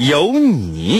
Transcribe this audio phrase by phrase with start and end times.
[0.00, 0.98] 有你。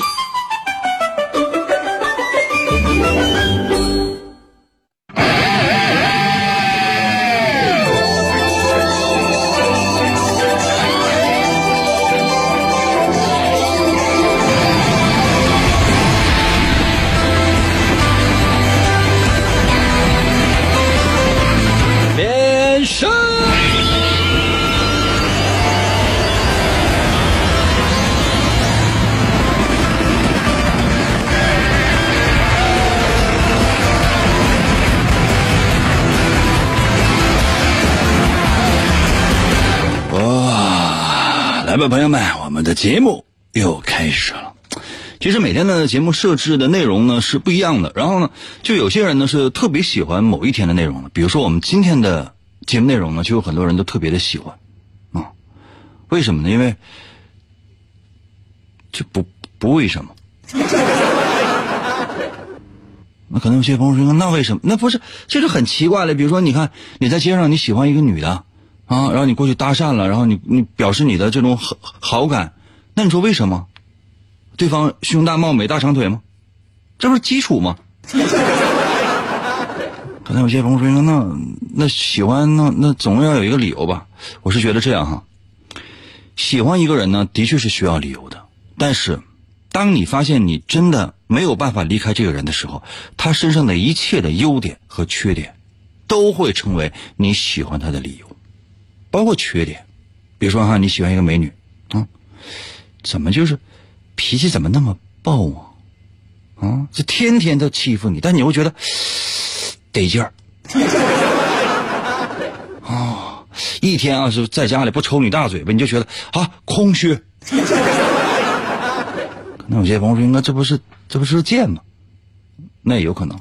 [41.71, 44.55] 来吧，朋友们，我们的节目又开始了。
[45.21, 48.31] 其实每天的节目设置的内容呢是不一样的，然后呢，
[48.65, 52.35] 就有些人呢是特别喜欢某一天的内容的，比如说我们今天的
[52.67, 54.59] 节目内容呢，就有很多人都特别的喜欢
[55.13, 55.31] 啊。
[56.09, 56.51] 为什么呢？
[56.51, 56.75] 因为
[58.91, 59.25] 这不
[59.61, 60.11] 不为什么。
[63.29, 64.61] 那可能有些朋友说，那为什么？
[64.65, 66.17] 那不是，这是很奇怪的。
[66.17, 68.43] 比如说，你看你在街上，你喜欢一个女的
[68.91, 72.55] 啊，然后你过去搭讪了，然后你你表示你的这种好好感，
[72.95, 73.69] 那你说为什么？
[74.57, 76.23] 对方胸大貌美大长腿吗？
[76.99, 77.77] 这不是基础吗？
[80.25, 81.39] 可能有些朋友说，那
[81.73, 84.09] 那喜欢那那总要有一个理由吧？
[84.43, 85.23] 我是觉得这样哈，
[86.35, 88.43] 喜欢一个人呢，的确是需要理由的，
[88.77, 89.21] 但是。
[89.73, 92.83] 当你发现你真的没有办法离开这个人的时候，
[93.17, 95.55] 他身上的一切的优点和缺点，
[96.09, 98.30] 都会成为你喜欢他的理由，
[99.11, 99.85] 包括缺点。
[100.39, 101.53] 比如说哈，你喜欢一个美女
[101.91, 102.07] 啊，
[103.03, 103.59] 怎么就是
[104.15, 105.67] 脾气怎么那么暴啊？
[106.61, 108.75] 啊，这天天都欺负你，但你会觉得
[109.93, 110.33] 得劲儿。
[112.87, 113.45] 啊，
[113.81, 117.19] 一天啊是在家里不抽你大嘴巴，你就觉得啊空虚。
[119.67, 121.81] 那有些朋友说：“那这不是这不是贱吗？”
[122.83, 123.39] 那也有可能。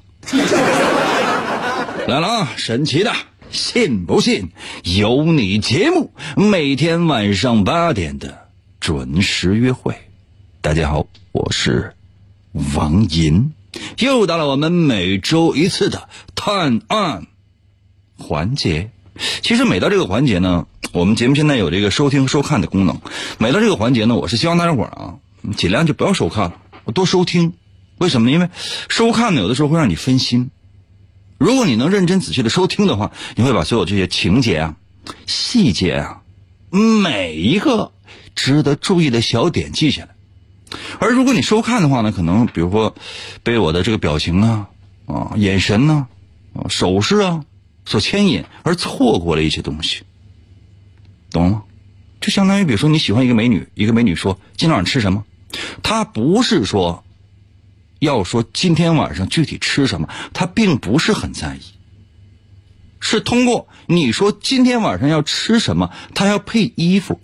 [2.07, 3.11] 来了啊，神奇的，
[3.51, 4.51] 信不信
[4.83, 8.47] 有你节目，每天晚上八点的
[8.79, 9.95] 准时约会。
[10.61, 11.95] 大家好，我是
[12.75, 13.53] 王银，
[13.97, 17.25] 又到了我们每周一次的探案
[18.17, 18.91] 环节。
[19.41, 23.01] 其实每到这个环节呢，我们节目现在有这个收听收看的功能。
[23.39, 25.15] 每到这个环节呢，我是希望大家伙啊。
[25.55, 27.53] 尽量就不要收看了，我多收听。
[27.97, 28.33] 为什么呢？
[28.33, 28.49] 因为
[28.89, 30.51] 收看呢，有的时候会让你分心。
[31.39, 34.75] 如果你能认真仔细的收听的话，你会把所有这些情节啊、
[35.25, 36.21] 细节啊、
[36.69, 37.93] 每一个
[38.35, 40.09] 值得注意的小点记下来。
[40.99, 42.93] 而如果你收看的话呢，可能比如说
[43.41, 44.69] 被我的这个表情啊、
[45.05, 46.07] 啊眼神呢、
[46.53, 47.45] 啊手势啊
[47.85, 50.03] 所牵引，而错过了一些东西，
[51.31, 51.63] 懂了吗？
[52.19, 55.23] 就相当于比如说你喜欢一个美女，一个美女说今天晚上吃什么？
[55.81, 57.05] 她不是说，
[57.99, 61.61] 要说今天晚上具体吃什么，他并不是很在意。
[63.01, 67.21] 是通过你说今天晚上要吃什么，他要配衣服，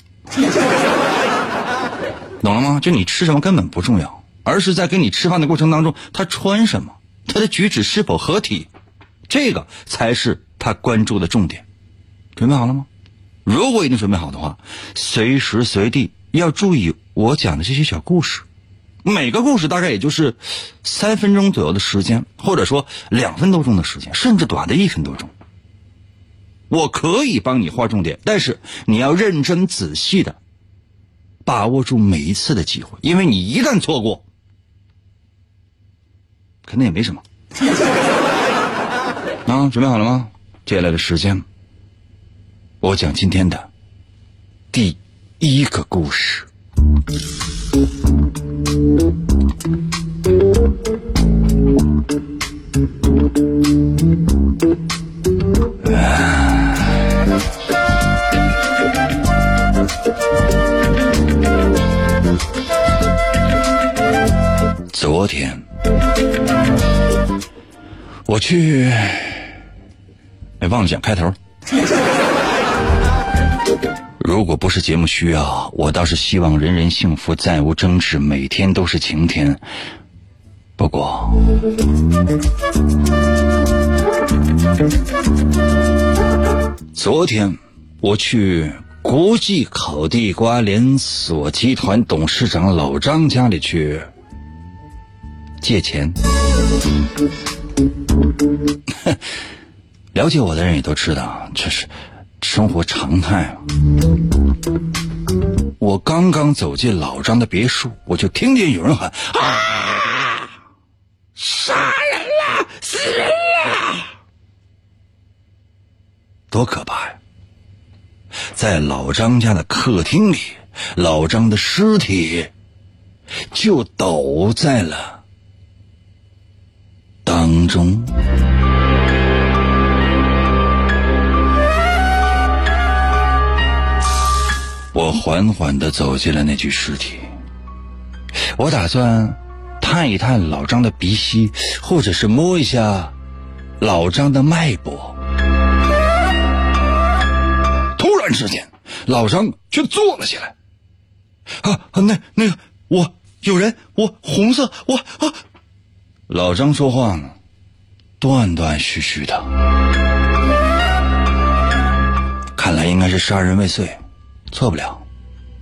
[2.42, 2.80] 懂了吗？
[2.80, 6.96] 就你吃什么根本不重要，而是在跟你吃饭的过程当中，他穿什么，
[7.28, 8.68] 他的举止是否合体，
[9.28, 11.66] 这个才是他关注的重点。
[12.36, 12.86] 准备好了吗？
[13.44, 14.58] 如果已经准备好的话，
[14.96, 18.42] 随时随地要注意我讲的这些小故事。
[19.06, 20.36] 每个故事大概也就是
[20.84, 25.30] 三分钟左右的时间，或者说两分多钟的时间，甚至短的一分多钟。
[26.70, 30.38] 我可以帮你划重点，但是你要认真仔细的
[31.44, 34.26] 把握住每一次的机会，因为你一旦错过，
[36.66, 37.22] 可能也没什么。
[39.46, 40.30] 啊，准备好了吗？
[40.66, 41.44] 接下来的时间。
[42.80, 43.70] 我讲今天的
[44.72, 44.98] 第
[45.38, 46.48] 一个故事。
[64.92, 65.62] 昨天
[68.26, 68.90] 我去，
[70.60, 71.34] 哎，忘了讲开头。
[74.26, 79.60] 如果不是节目需要，我倒是希望人人幸福，再无争执，每天都是晴天。
[80.76, 81.32] 不过，
[86.92, 87.56] 昨天
[88.02, 88.72] 我去
[89.04, 94.02] 国际烤地瓜连锁集团董事长老张家里去
[95.62, 96.12] 借钱。
[100.14, 101.88] 了解我的人也都知道，这是
[102.42, 103.58] 生活常态啊。
[105.80, 109.10] 我刚刚走进老张的别墅，我就听见有人喊
[109.40, 110.50] ：“啊！
[111.34, 114.06] 杀人了，死人了！”
[116.50, 117.16] 多可怕呀！
[118.54, 120.38] 在老张家的客厅里，
[120.96, 122.48] 老张的尸体
[123.54, 125.24] 就倒在了
[127.24, 128.04] 当中。
[134.96, 137.20] 我缓缓的走进了那具尸体，
[138.58, 139.38] 我打算
[139.82, 141.52] 探一探老张的鼻息，
[141.82, 143.12] 或者是摸一下
[143.82, 145.14] 老张的脉搏。
[147.98, 148.66] 突然之间，
[149.06, 150.56] 老张却坐了起来。
[151.70, 152.58] 啊，那那个，
[152.88, 155.34] 我有人，我红色，我啊。
[156.28, 157.30] 老张说话呢，
[158.18, 159.44] 断断续续的，
[162.56, 163.94] 看来应该是杀人未遂。
[164.56, 164.98] 错不了，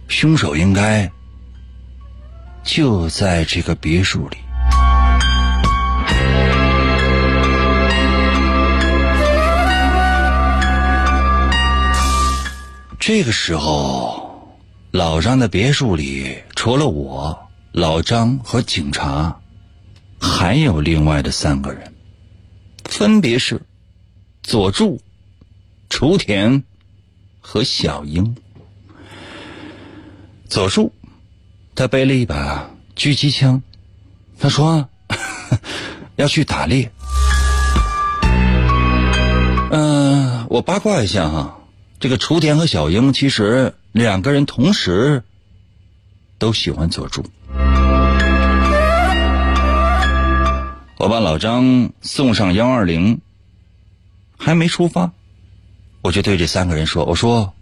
[0.08, 1.12] 凶手应该
[2.64, 4.38] 就在这个别墅里。
[13.00, 14.60] 这个时候，
[14.92, 19.36] 老张的别墅里除了我、老张和警察，
[20.22, 21.92] 还有另外的三个人，
[22.84, 23.60] 分别是
[24.44, 25.02] 佐助、
[25.90, 26.64] 雏田
[27.42, 28.36] 和小樱。
[30.54, 30.94] 佐助，
[31.74, 33.64] 他背了一把狙击枪，
[34.38, 34.88] 他说
[36.16, 36.92] 要去打猎。
[39.72, 41.58] 嗯，我八卦一下哈，
[42.00, 45.24] 这个雏田和小樱其实两个人同时
[46.38, 47.26] 都喜欢佐助。
[51.00, 53.22] 我把老张送上幺二零，
[54.38, 55.14] 还没出发，
[56.04, 57.56] 我就对这三个人说：“我说，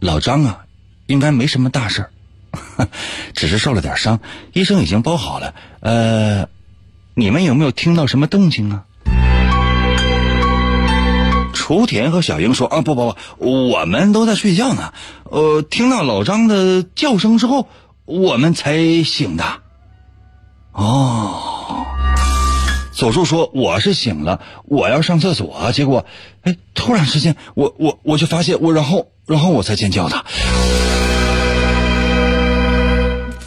[0.00, 0.64] 老张啊，
[1.08, 2.10] 应该没什么大事儿。”
[3.34, 4.20] 只是受了点伤，
[4.52, 5.54] 医生已经包好了。
[5.80, 6.48] 呃，
[7.14, 8.84] 你们有没有听到什么动静啊？
[11.54, 14.92] 雏田和小英说：“啊，不不不，我们都在睡觉呢。
[15.24, 17.68] 呃，听到老张的叫声之后，
[18.04, 19.44] 我们才醒的。”
[20.72, 21.86] 哦，
[22.92, 26.04] 佐助说：“我是醒了，我要上厕所，结果，
[26.42, 30.24] 哎，突然之间，我我我就发现我，然后然后我才尖叫的。”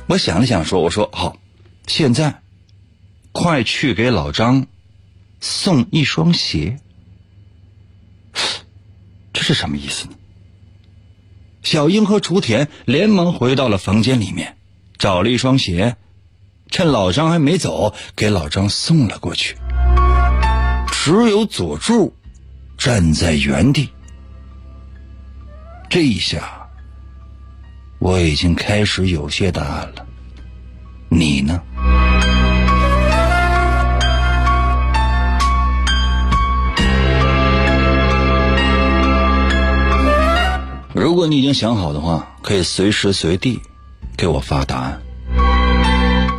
[0.07, 1.37] 我想了想，说：“我说好，
[1.87, 2.41] 现在
[3.31, 4.67] 快去给老张
[5.41, 6.79] 送一双鞋。
[9.33, 10.13] 这是什么意思呢？”
[11.63, 14.55] 小英和雏田连忙回到了房间里面，
[14.99, 15.97] 找了一双鞋，
[16.69, 19.57] 趁老张还没走，给老张送了过去。
[20.91, 22.15] 只有佐助
[22.77, 23.89] 站在原地。
[25.89, 26.64] 这一下。
[28.05, 30.05] 我已经开始有些答案了，
[31.09, 31.59] 你呢？
[40.93, 43.59] 如果你已经想好的话，可以随时随地
[44.15, 45.01] 给我发答案。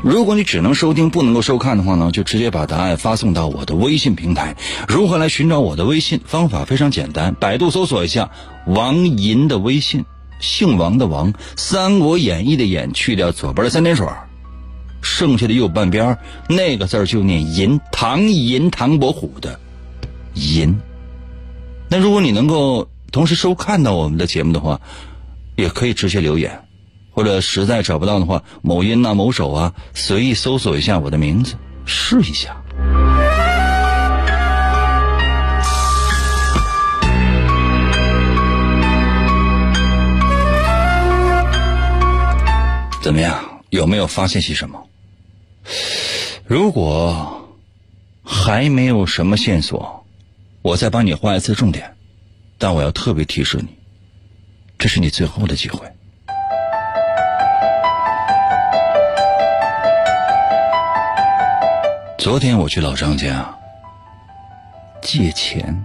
[0.04, 4.54] 如果你只能收听不能够收看的话呢，就直接把答案发送到我的微信平台。
[4.86, 6.20] 如何来寻找我的微信？
[6.24, 8.30] 方法非常简单，百度搜索一下
[8.66, 10.04] 王银的微信。
[10.40, 14.06] 姓王的王，《三国演义》的演去掉左边的三点水，
[15.02, 16.16] 剩下的右半边
[16.48, 19.58] 那个字就念银，唐银唐伯虎的
[20.34, 20.76] 银。
[21.88, 24.80] 那如果你能够同时收看到我们的节目的话，
[25.54, 26.60] 也可以直接留言，
[27.12, 32.56] 或者实在找不到的话，某音呐、某手啊，随意搜索一下我的名字，试一下。
[43.06, 43.62] 怎么样？
[43.70, 44.84] 有没有发现些什么？
[46.44, 47.48] 如果
[48.24, 50.04] 还没有什么线索，
[50.60, 51.94] 我再帮你画一次重点。
[52.58, 53.68] 但我要特别提示你，
[54.76, 55.86] 这是你最后的机会。
[62.18, 63.56] 昨天我去老张家
[65.00, 65.84] 借钱，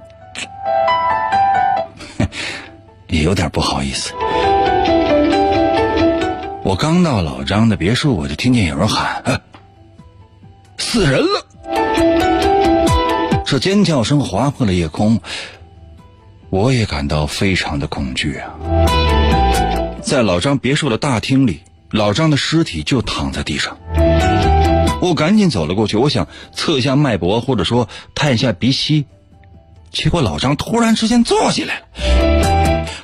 [3.09, 4.11] 也有点不好意思。
[6.71, 9.41] 我刚到老张的别墅，我就听见有人喊：“啊、
[10.77, 11.45] 死人了！”
[13.45, 15.19] 这尖叫声划破了夜空，
[16.49, 18.55] 我也感到非常的恐惧啊！
[20.01, 21.59] 在老张别墅的大厅里，
[21.89, 23.77] 老张的尸体就躺在地上。
[25.01, 29.07] 我赶紧走了过去，我想测一下脉搏，或者说探一下鼻息。
[29.91, 31.85] 结果老张突然之间坐起来了。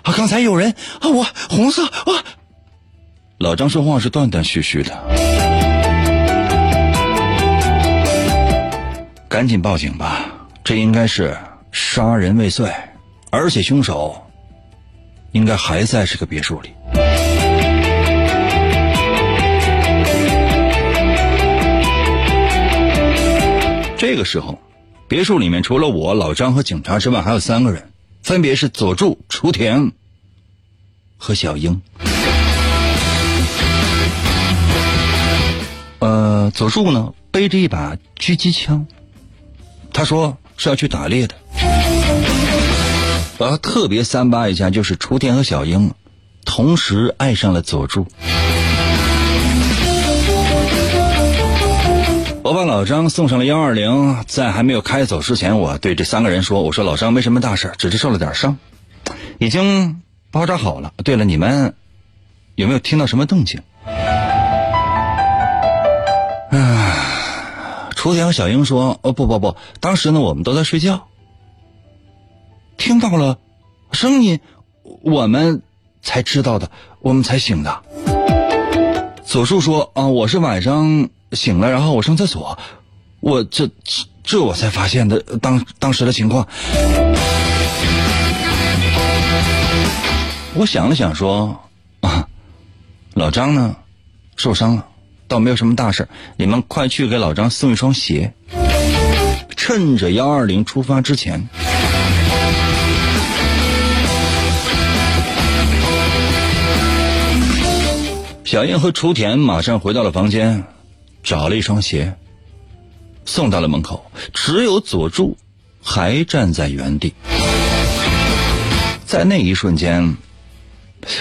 [0.04, 2.24] 啊，刚才有人啊，我红色啊。
[3.40, 4.92] 老张说话是断断续续的。
[9.30, 10.26] 赶紧报警吧，
[10.64, 11.38] 这应该是
[11.72, 12.74] 杀人未遂，
[13.30, 14.26] 而且凶手
[15.34, 16.72] 应该还在这个别墅里。
[23.96, 24.58] 这个时候，
[25.08, 27.92] 别墅里面除了我、老张和警察之外，还有三个人，
[28.24, 29.92] 分别是佐助、雏田
[31.18, 31.80] 和小樱。
[36.52, 38.86] 佐助呢背着一把狙击枪，
[39.94, 41.36] 他说是要去打猎的。
[43.40, 45.94] 而特别三八一下，就是雏田和小樱
[46.46, 48.08] 同时爱上了佐助。
[52.44, 58.58] 我把老张送上了幺二零，在还没有开走之前，我对这三个人说：“我说老张没什么大事，只是受了点伤，
[59.38, 60.02] 已经
[60.32, 60.94] 包扎好了。
[61.04, 61.76] 对了，你们
[62.56, 63.62] 有没有听到什么动静？”
[68.08, 71.10] 昨天和小英说：“哦，不不不，当时呢我们都在睡觉，
[72.78, 73.38] 听到了
[73.92, 74.40] 声音，
[75.02, 75.62] 我们
[76.02, 76.72] 才知道的，
[77.02, 77.84] 我们才醒的。”
[79.28, 82.58] 佐助说：“啊，我是晚上。”醒了，然后我上厕所，
[83.20, 83.70] 我这
[84.24, 86.48] 这我才发现的当当时的情况。
[90.54, 91.60] 我想了想说，
[92.00, 92.30] 啊，
[93.16, 93.76] 老张呢
[94.38, 94.88] 受伤了，
[95.28, 96.08] 倒没有什么大事，
[96.38, 98.34] 你们快去给老张送一双鞋，
[99.56, 101.48] 趁着幺二零出发之前。
[108.46, 110.64] 小燕和雏田马上回到了房间。
[111.24, 112.16] 找了一双鞋，
[113.26, 115.36] 送到了门口，只有佐助
[115.84, 117.14] 还站在原地。
[119.06, 120.16] 在那一瞬间，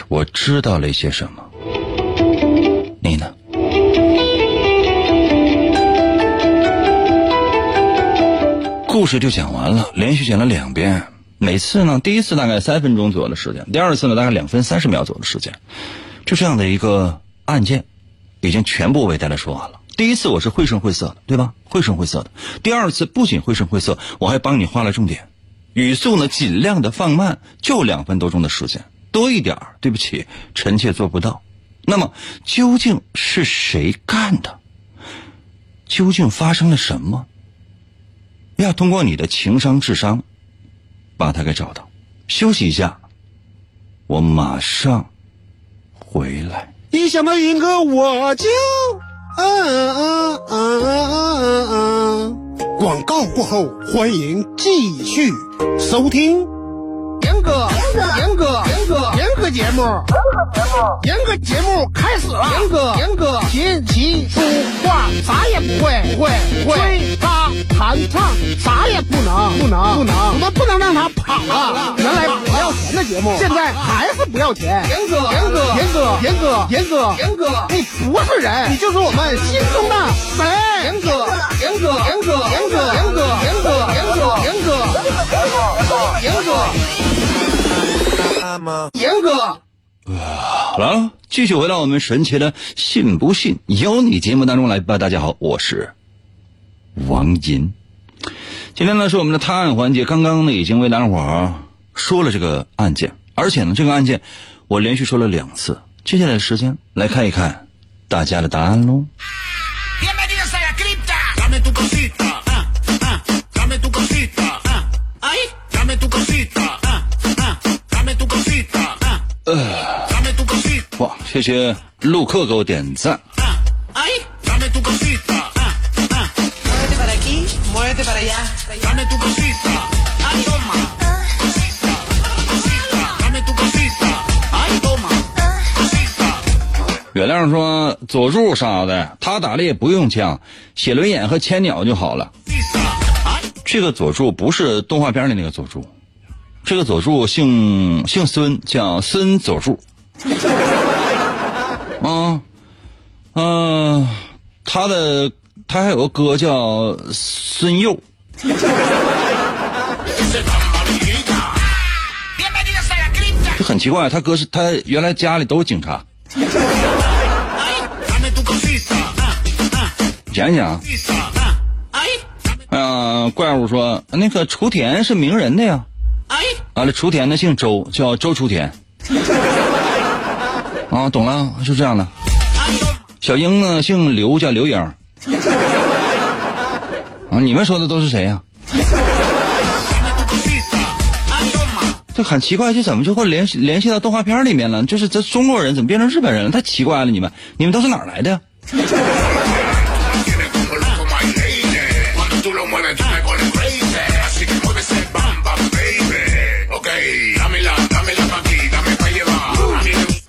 [0.06, 1.42] 我知道了一些什么。
[3.00, 3.34] 你呢？
[8.98, 11.08] 故事就讲完了，连续讲了两遍。
[11.36, 15.52] 每次呢，第一次大概三分钟左右的时间，第二次呢大概两分三十秒左右的时间，
[16.24, 17.84] 就这样的一个案件，
[18.40, 19.80] 已经全部为大家说完了。
[19.98, 21.52] 第一次我是绘声绘色的，对吧？
[21.66, 22.30] 绘声绘色的。
[22.62, 25.28] 第二次不仅绘声绘色，我还帮你画了重点，
[25.74, 30.24] 语速呢尽量的放慢，就两分多钟的时间，多一点对不起，
[30.54, 31.42] 臣妾做不到。
[31.84, 32.14] 那么
[32.46, 34.58] 究竟是谁干的？
[35.84, 37.26] 究竟发生了什么？
[38.56, 40.22] 要通过你的情商、智商，
[41.16, 41.88] 把他给找到。
[42.28, 42.98] 休息一下，
[44.06, 45.10] 我马上
[45.98, 46.74] 回来。
[46.90, 48.46] 一想到云哥，我就。
[49.38, 55.30] 嗯嗯嗯嗯嗯嗯，广告过后，欢迎继续
[55.78, 56.38] 收听。
[57.20, 58.75] 严哥，严哥，严哥，严哥
[59.56, 59.82] 节目，
[61.04, 62.46] 严哥节目开始了。
[62.60, 64.38] 严哥，严哥，琴棋书
[64.84, 66.30] 画啥也不会，不会，
[66.62, 66.76] 不会。
[66.76, 68.20] 吹拉弹唱
[68.60, 70.14] 啥也不能，不能，不能。
[70.34, 71.94] 我们不能让他跑了。
[71.96, 74.84] 原来不要钱的节目，现在还是不要钱。
[74.90, 77.82] 严哥，严哥，严哥，严哥，严哥，严哥，你
[78.12, 79.96] 不是人，你就是我们心中的
[80.36, 80.44] 神。
[80.84, 81.26] 严哥，
[81.62, 84.76] 严哥，严哥，严哥，严哥，严哥，严哥，严哥，
[85.24, 85.96] 严哥。
[86.20, 86.52] 严哥，
[90.08, 94.98] 好了，继续回到我们神奇的“信不信由你”节目当中来吧。
[94.98, 95.94] 大家好，我是
[97.08, 97.74] 王银。
[98.74, 101.54] 今天呢是我们的探案环节，刚刚呢已经为大伙儿
[101.94, 104.20] 说了这个案件，而且呢这个案件
[104.68, 105.80] 我连续说了两次。
[106.04, 107.66] 接下来的时间来看一看
[108.06, 109.06] 大家的答案喽。
[119.46, 119.54] 呃，
[120.98, 123.20] 哇，谢谢陆克给我点赞。
[137.14, 140.38] 月亮说：“佐助杀的，他打猎不用枪，
[140.74, 142.32] 写轮眼和千鸟就好了。”
[143.64, 145.86] 这个佐助不是动画片里那个佐助。
[146.66, 149.78] 这个佐助姓姓孙，叫孙佐助。
[152.02, 152.40] 啊，
[153.34, 154.08] 嗯、
[154.64, 155.30] 他的
[155.68, 157.96] 他还有个哥叫孙佑.
[163.56, 166.04] 就很奇怪，他哥是他原来家里都是警察。
[166.34, 166.42] Ah,
[167.60, 167.78] ah,
[170.34, 170.80] 讲一讲.
[171.92, 172.20] Ah, dame,
[172.70, 175.84] 嗯、怪物说那个雏田是名人的呀。
[176.74, 178.72] 完了，雏田呢姓周，叫周雏田。
[180.90, 182.06] 啊，懂了，就这样的。
[183.20, 184.76] 小英呢姓刘，叫刘英。
[187.30, 188.40] 啊，你们说的都是谁呀.
[192.14, 194.84] 这很奇怪，这怎么就会联系联系到动画片里面了？
[194.84, 196.50] 就是这中国人怎么变成日本人了？
[196.50, 197.10] 太奇怪了！
[197.10, 198.40] 你们，你们都是哪儿来的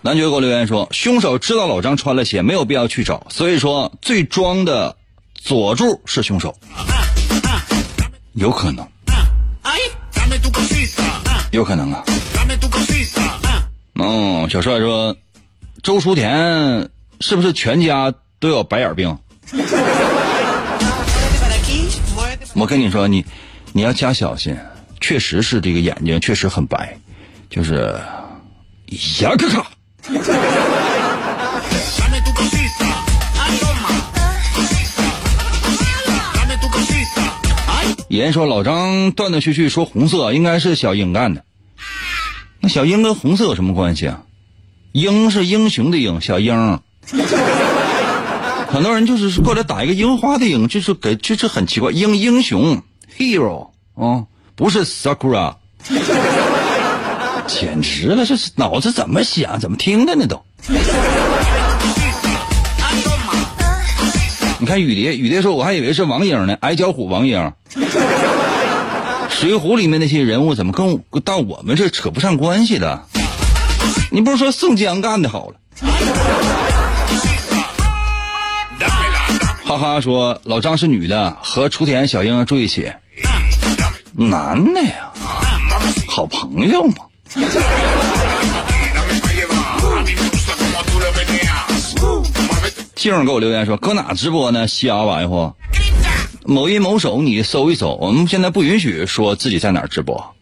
[0.08, 4.96] 男爵给我留言说，凶手知道老张穿了鞋，没有必要去找，所以说最装的
[5.34, 6.58] 佐助是凶手，
[8.32, 8.88] 有可能.
[9.06, 9.28] Ah,
[11.52, 12.06] 有可能啊。
[13.98, 15.14] Ah, 哦，小帅说，
[15.84, 19.18] 周书田是不是全家都有白眼病
[22.56, 23.26] 我跟你说，你
[23.74, 24.58] 你要加小心，
[25.02, 26.98] 确实是这个眼睛确实很白，
[27.50, 28.00] 就是
[29.20, 29.68] 呀咔咔。
[38.28, 41.44] 人说老张断断续续说红色应该是小英干的，
[42.60, 44.24] 那小英跟红色有什么关系啊？
[44.92, 46.82] 英是英雄的英，小英。
[48.68, 52.82] 很多人就是过来打一个樱花的樱，就是给就是很奇怪，英英雄
[53.18, 55.56] hero 啊、不是 sakura，
[57.48, 60.44] 简直了，这是脑子怎么想怎么听的呢都。
[64.60, 67.54] 你看雨蝶，雨蝶说我还以为是王英呢，矮脚虎王英。
[69.29, 73.05] 水浒里面那些人物怎么跟我到我们这扯不上关系的？
[74.12, 75.55] 你不是说宋江干的好了？
[79.64, 82.92] 哈哈说老张是女的，和雏田、小英住一起，
[84.16, 85.12] 男的呀，
[86.07, 86.96] 好朋友嘛。
[92.96, 94.68] 静儿给我留言说搁哪直播呢？
[94.68, 95.53] 瞎玩意乎。
[96.46, 100.33] 某音某手，你搜一搜，我们现在不允许说自己在哪直播，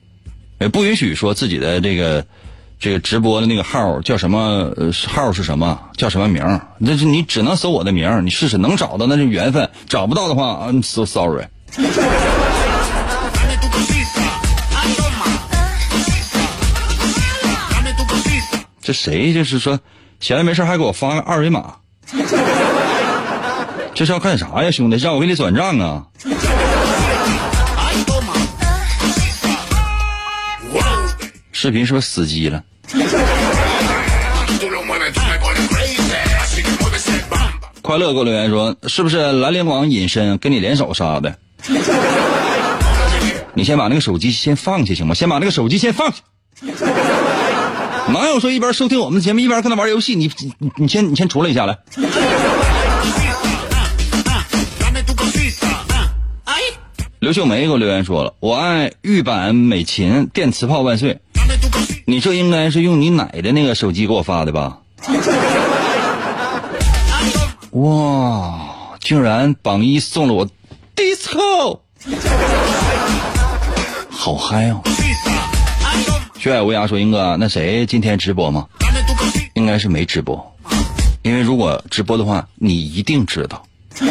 [0.60, 2.26] 也不允许说自己的这个
[2.80, 4.71] 这个直播的那个号叫什么，
[5.08, 11.45] 号是什么，叫什么名儿那是你只能搜我的名你试试能找到那是缘分，找不到的话，I'm so sorry。
[18.86, 19.80] 这谁就是说
[20.19, 21.74] 闲着没事还给我发个二维码，
[23.95, 24.98] 这是要干啥呀，兄弟？
[24.98, 26.06] 让我给你转账啊？
[31.52, 32.63] 视频是不是死机了？
[37.82, 41.36] 快乐给我留言说，是不是兰陵王隐身跟你联手杀的？
[43.56, 45.15] 你先把那个手机先放下行吗？
[45.15, 46.17] 先把那个手机先放下。
[48.08, 50.15] 哪有说一边收听我们的节目一边跟他玩游戏？
[50.15, 51.78] 你你你先你先出来一下来。
[57.20, 61.20] 刘秀梅给我留言说了，我爱玉版美琴电磁炮万岁。
[62.06, 64.78] 你这应该是用你奶的那个手机给我发的吧？
[67.72, 68.60] 哇，
[69.02, 70.48] 竟然榜一送了我
[70.96, 71.80] disco，
[74.12, 74.82] 好嗨哦！
[76.46, 76.46] Cosita.
[76.46, 76.46] Ay, toma.
[76.46, 78.68] 血海无涯说：“英哥，那谁今天直播吗？
[79.56, 80.56] 应该是没直播，
[81.24, 83.66] 因为如果直播的话，你一定知道。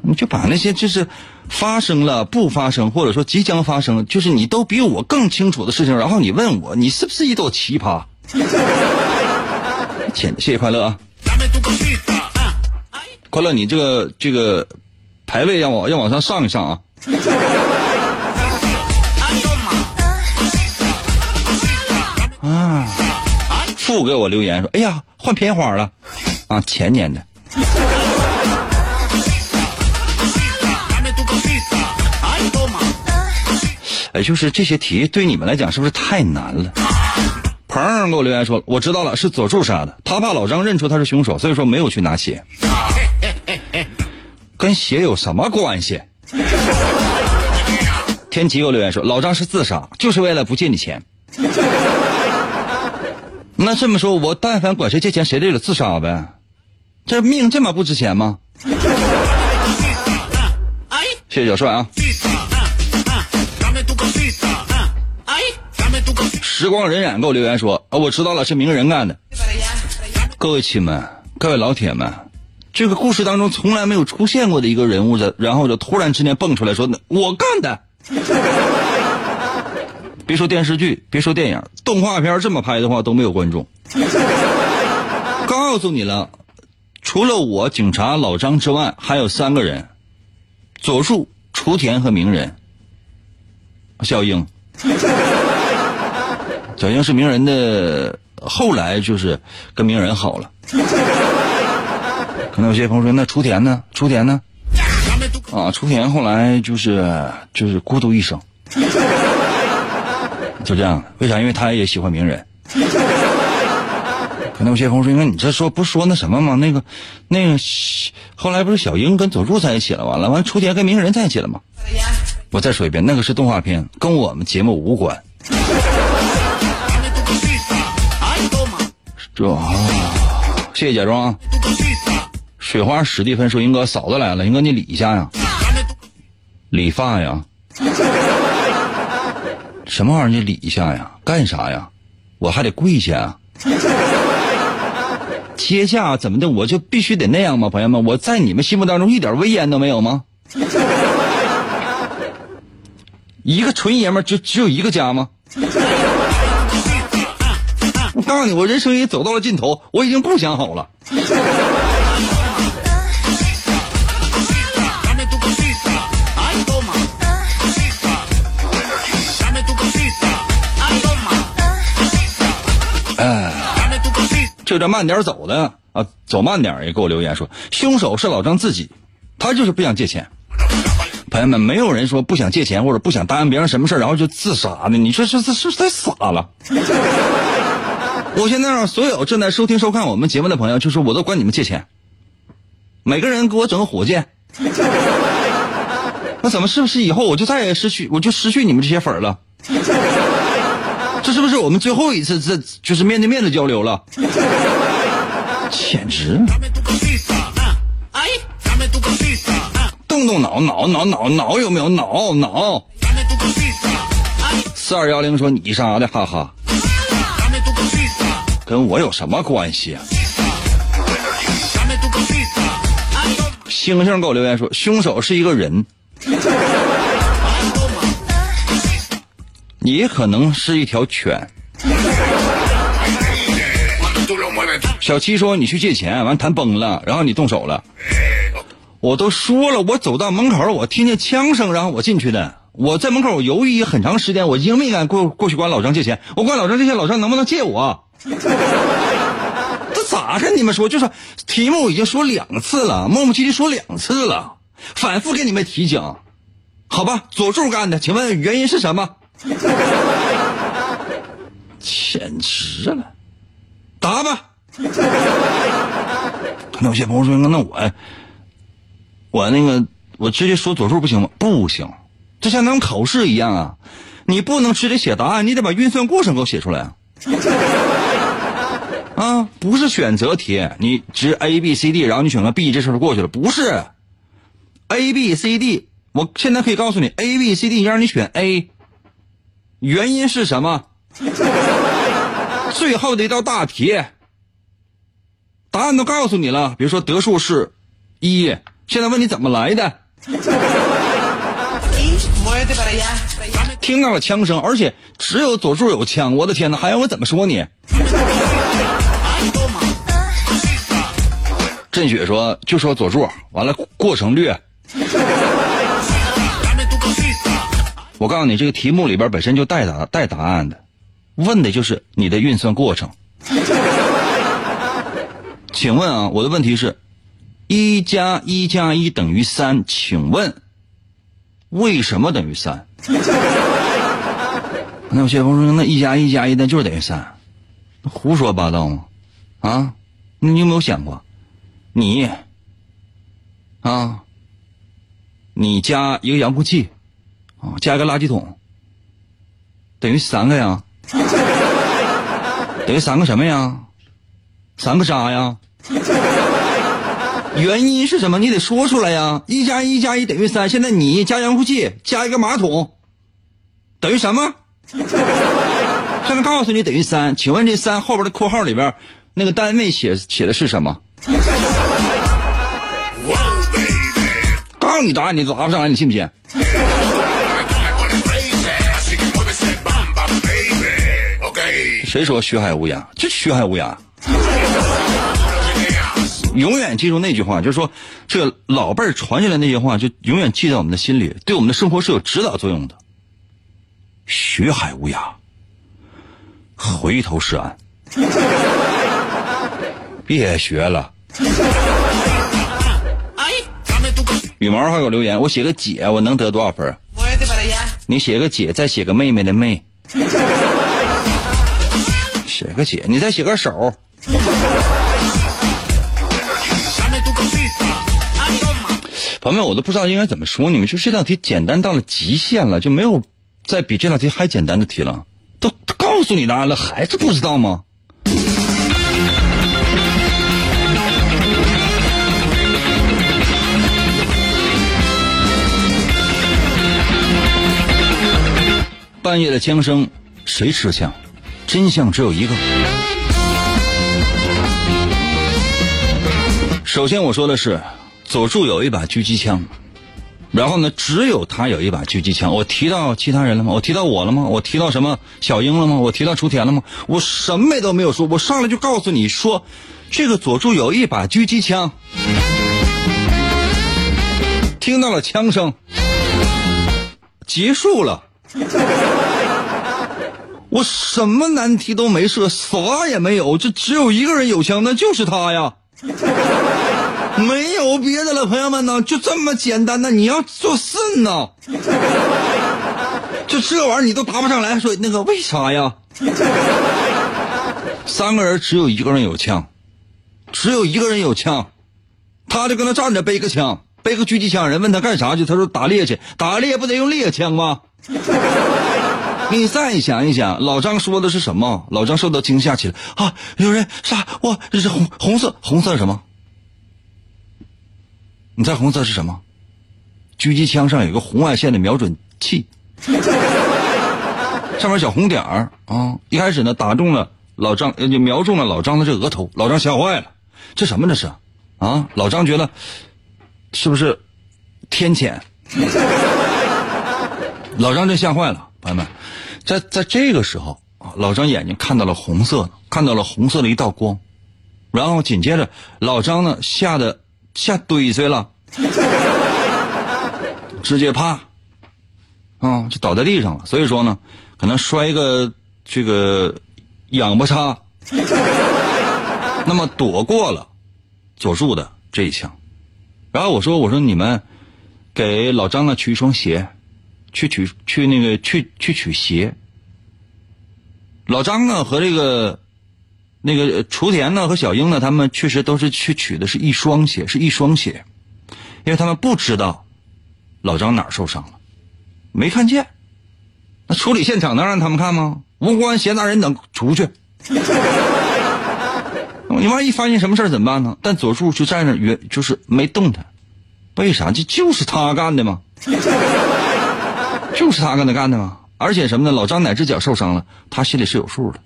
[0.00, 1.08] 你就把那些就是
[1.48, 8.04] 发生了、不发生，或者说即将发生，就是你都比我更清楚的事情，然后你问我，你是不是一朵奇葩？
[10.14, 10.98] 谢谢快乐啊！
[13.28, 14.68] 快乐，你这个这个
[15.26, 16.78] 排位要往要往上上一上啊！
[23.98, 25.90] 富给我留言说：“哎呀，换片花了
[26.46, 27.20] 啊，前年的。”
[34.12, 36.72] 哎，就是这些题对你们来讲是不是太难了？
[37.66, 42.44] 鹏给我留言说，我知道了，是佐助杀的，他怕老张认出他是凶手，所以说没有去拿血。
[44.56, 46.00] 跟血有什么关系？
[48.30, 51.02] 天琪给我留言说，老张是自杀，就是为了不借你钱。
[53.60, 56.34] 那这么说，我但凡管谁借钱，谁就得自杀呗？
[57.06, 58.38] 这命这么不值钱吗？
[61.28, 61.88] 谢谢小帅啊！
[66.40, 69.18] 时光荏苒给我留言说，啊，我知道了，是名人干的。
[70.38, 72.14] 各位亲们，各位老铁们，
[72.72, 77.80] 这个故事当中从来没有出现过的一个人物的，然后就突然之间蹦出来说，我干的。
[80.28, 83.66] 别说电视剧，别说电影，动画片这么拍的话都没有观众。
[85.46, 86.28] 告诉你了，
[87.00, 89.88] 除了我警察老张之外，还有三个人：
[90.78, 92.56] 左树、雏田和鸣人。
[94.02, 94.46] 小英，
[96.76, 99.40] 小英是鸣人的，后来就是
[99.74, 100.50] 跟鸣人好了。
[102.52, 103.82] 可能有些朋友说，那雏田呢？
[103.94, 104.42] 雏田呢？
[105.52, 108.38] 啊，雏田后来就是就是孤独一生，
[110.64, 111.02] 就这样。
[111.18, 111.40] 为啥？
[111.40, 112.44] 因为他也喜欢鸣人。
[114.54, 116.54] 可能有些朋友说，那你这说不说那什么吗？
[116.56, 116.82] 那个
[117.28, 117.56] 那个
[118.34, 121.60] 后来不是小英跟佐助在一起了，完了完了雏田跟鸣人在一起了吗？
[122.50, 125.16] 我再说一遍，那个是动画片，跟我们节目无关。
[129.34, 129.56] 这、
[130.74, 131.36] 谢谢假装啊。
[131.62, 132.22] tu cosita.
[132.58, 135.30] 水花史蒂芬说：“英哥，嫂子来了，英哥你理一下呀，
[136.70, 137.40] 理发呀，
[139.88, 141.10] 什么玩意儿你理一下呀？
[141.24, 141.88] 干啥呀？
[142.38, 143.36] 我还得跪下啊？
[145.56, 146.48] 接下怎么的？
[146.48, 147.68] 我就必须得那样吗？
[147.70, 150.22] 朋友们，我在你们心目当中一点威严都没有吗？
[153.42, 155.30] 一个纯爷们儿就只有一个家吗？
[158.14, 160.90] 我告诉你，我人生也走到了尽头，我已经不想好了。
[174.78, 178.90] 这慢点走的啊，走慢点也给我留言说，凶手是老张自己，
[179.38, 180.28] 他就是不想借钱。
[181.30, 184.96] 朋友们，没有人说不想借钱或者不想答应别人什么事然后就自杀的。
[184.96, 186.48] 你说这这这太傻了。
[188.36, 191.86] 我现在让所有正在收听收看我们节目的朋友，就说我都管你们借钱，
[193.02, 194.28] 每个人给我整个火箭。
[196.40, 199.38] 那怎么是不是以后我就再也失去我就失去你们这些粉了？
[201.28, 204.02] 这是不是我们最后一次这就是面对面的交流了？
[205.70, 206.40] 简直！
[210.08, 212.82] 动动脑，脑脑脑脑有没有脑脑？
[214.74, 216.54] 四二幺零说你啥的，哈哈，
[218.64, 220.02] 跟我有什么关系啊？
[223.68, 225.84] 星星给我留言说，凶手是一个人。
[229.80, 231.48] 也可能是一条犬。
[235.00, 237.82] 小七说你去借钱，完谈崩了，然后你动手了。
[239.00, 242.56] 我都说了，我走到门口，我听见枪声，然后我进去的。
[242.72, 246.20] 我在门口犹豫很长时间，我应没敢过过去管老张借钱。
[246.36, 248.04] 我管老张借钱，老张能不能借我？
[249.94, 250.88] 这咋跟你们说？
[250.88, 251.08] 就是
[251.46, 254.54] 题目已经说两次了，磨磨唧唧说两次了，
[254.94, 256.02] 反复给你们提醒，
[256.88, 257.24] 好吧？
[257.30, 259.10] 佐助干的，请问原因是什么？
[261.78, 263.12] 简直了，
[264.00, 264.50] 答吧。
[266.80, 267.90] 那有些朋友说，那我
[269.30, 271.30] 我那个我直接说左数不行吗？
[271.38, 271.90] 不行，
[272.40, 273.76] 这像咱们考试一样啊，
[274.26, 276.94] 你不能直接写答案，你得把运算过程给我写出来啊。
[279.16, 283.28] 啊，不是选择题，你直 A B C D，然后你选个 B，这事儿就过去了。
[283.28, 283.84] 不是
[284.86, 288.70] A B C D，我现在可以告诉你，A B C D 让你选 A，
[289.80, 290.86] 原因是什么？
[292.74, 294.02] 最后的一道大题，
[295.70, 296.74] 答案都告诉你了。
[296.76, 297.72] 比如说得数是
[298.20, 300.00] 一，现在问你怎么来的，
[303.80, 306.36] 听到了枪声，而且只有佐助有枪。
[306.36, 307.64] 我的天哪，还要我怎么说你？
[311.90, 314.60] 振雪说就说佐助，完了过程略。
[318.18, 320.84] 我告诉你，这个题目里边本身就带答带答案的，
[321.36, 323.10] 问的就是你的运算过程。
[325.72, 326.98] 请问啊，我的问题是，
[327.68, 330.60] 一加一加一等于三，请问
[331.68, 332.88] 为什么等于三？
[335.10, 337.36] 那有些朋友说，那一加一加一那就是等于三，
[338.02, 339.04] 胡说八道吗？
[339.60, 339.94] 啊，
[340.40, 341.22] 你有没有想过，
[341.92, 342.28] 你
[343.80, 344.24] 啊，
[345.54, 346.88] 你加一个遥控器。
[347.60, 348.58] 啊，加一个垃圾桶，
[349.98, 350.82] 等于三个呀，
[352.86, 353.78] 等于三个什么呀？
[354.76, 355.56] 三个渣呀？
[357.56, 358.38] 原因是什么？
[358.38, 359.42] 你得说出来呀！
[359.46, 362.92] 一加一加一等于三，现在你加遥控器加一个马桶，
[363.98, 364.54] 等于什么？
[364.86, 368.94] 现在告诉你等于三，请问这三后边的括号里边
[369.34, 371.00] 那个单位写写的是什么？
[374.78, 376.28] 告诉你答案，你答不上来，你信不信？
[382.08, 383.04] 谁说学海无涯？
[383.14, 383.94] 就学海无涯。
[386.56, 387.92] 永远记住那句话，就是说，
[388.26, 392.94] 这老辈儿传下来那些话，就永远记在我们的心里，对我们的生活是有指导作用的。
[394.26, 395.18] 学海无涯，
[396.74, 397.76] 回头是岸。
[400.26, 401.10] 别学了。
[404.58, 406.96] 羽毛还有留言，我写个姐，我能得多少分.
[408.06, 409.84] 你写个姐，再写个妹妹的妹，
[412.58, 413.94] 写个写，你再写个手。
[419.40, 423.22] 朋友们，我都不知道应该怎么说你们，就这道题简单到了极限了，就没有
[423.64, 425.24] 再比这道题还简单的题了。
[425.60, 427.84] 都告诉你答案了，还是不知道吗？
[439.22, 440.08] 半夜的枪声，
[440.44, 441.12] 谁持枪？
[441.68, 442.54] 真相只有一个。
[446.82, 447.78] 首先我说的是，
[448.24, 449.62] 佐助有一把狙击枪，
[450.50, 452.54] 然后呢，只有他有一把狙击枪。
[452.54, 453.72] 我提到其他人了吗？
[453.74, 454.44] 我提到我了吗？
[454.44, 455.96] 我提到什么小樱了吗？
[455.96, 456.82] 我提到雏田了吗？
[457.06, 459.66] 我什么都没有说，我上来就告诉你说，
[460.10, 461.92] 这个佐助有一把狙击枪。
[464.80, 465.74] 听到了枪声，
[467.46, 468.24] 结束了。
[470.70, 475.74] 我什么难题都没设，啥也没有，这只有一个人有枪，那就是他呀。
[477.36, 481.50] 没有别的了，朋友们呢，就这么简单呢，你要做甚呢？
[483.46, 485.94] 就这玩意儿你都答不上来，说那个为啥呀？
[488.04, 489.68] 三个人只有一个人有枪，
[490.52, 491.70] 只有一个人有枪，
[492.48, 494.68] 他就跟那站着背个枪，背个狙击枪。
[494.68, 497.80] 人问他干啥去，他说打猎去，打猎不得用猎枪吗？
[499.50, 501.86] 你再想一想，老张说的是什么？
[501.90, 503.34] 老张受到惊吓起来啊！
[503.56, 506.22] 有人杀我，这是红红色，红色什么？
[508.54, 509.40] 你猜红色是什么？
[510.38, 512.66] 狙击枪上有个红外线的瞄准器，
[514.78, 516.18] 上面小红点儿啊！
[516.28, 520.26] 一开始呢，打中了老张，就瞄中了老张的这额头，老张吓坏了，
[520.74, 521.30] 这什么这是？
[521.78, 522.08] 啊！
[522.14, 522.68] 老张觉得
[523.72, 524.20] 是不是
[524.90, 525.40] 天谴？
[527.78, 529.06] 老张这吓坏了，朋友们，
[529.64, 534.20] 在在这个时候啊，老张眼睛看到了红色，看到了红色的一道光，
[534.92, 537.20] 然后紧接着老张呢吓得
[537.54, 538.50] 吓堆碎了，
[540.82, 541.40] 直接啪，
[542.58, 543.66] 啊就倒在地上了。
[543.66, 544.18] 所以说呢，
[544.56, 545.52] 可能摔个
[545.84, 546.54] 这个
[547.10, 547.78] 仰巴叉，
[549.66, 550.68] 那么躲过了
[551.36, 552.56] 佐助的这一枪。
[553.32, 554.42] 然后我说我说你们
[555.14, 556.68] 给老张呢取一双鞋。
[557.32, 559.54] 去取去那个去去取鞋。
[561.26, 562.60] 老张呢和这个
[563.42, 568.04] 那个雏田呢和小英呢，他们确实都是去取的是一双鞋，是一双鞋，
[568.84, 569.84] 因为他们不知道
[570.62, 571.52] 老张哪儿受伤了，
[572.32, 572.86] 没看见。
[573.86, 575.42] 那处理现场能让他们看吗？
[575.58, 577.08] 无关闲杂人等出去。
[579.50, 580.96] 你万一发现什么事怎么办呢？
[581.02, 583.26] 但佐助就在那原就是没动弹，
[583.96, 584.30] 为啥？
[584.30, 585.60] 这就是他干的吗？
[587.68, 588.60] 就是他跟他干的吗？
[588.78, 589.36] 而且什么呢？
[589.36, 591.60] 老张哪只脚受伤了，他心里是有数的。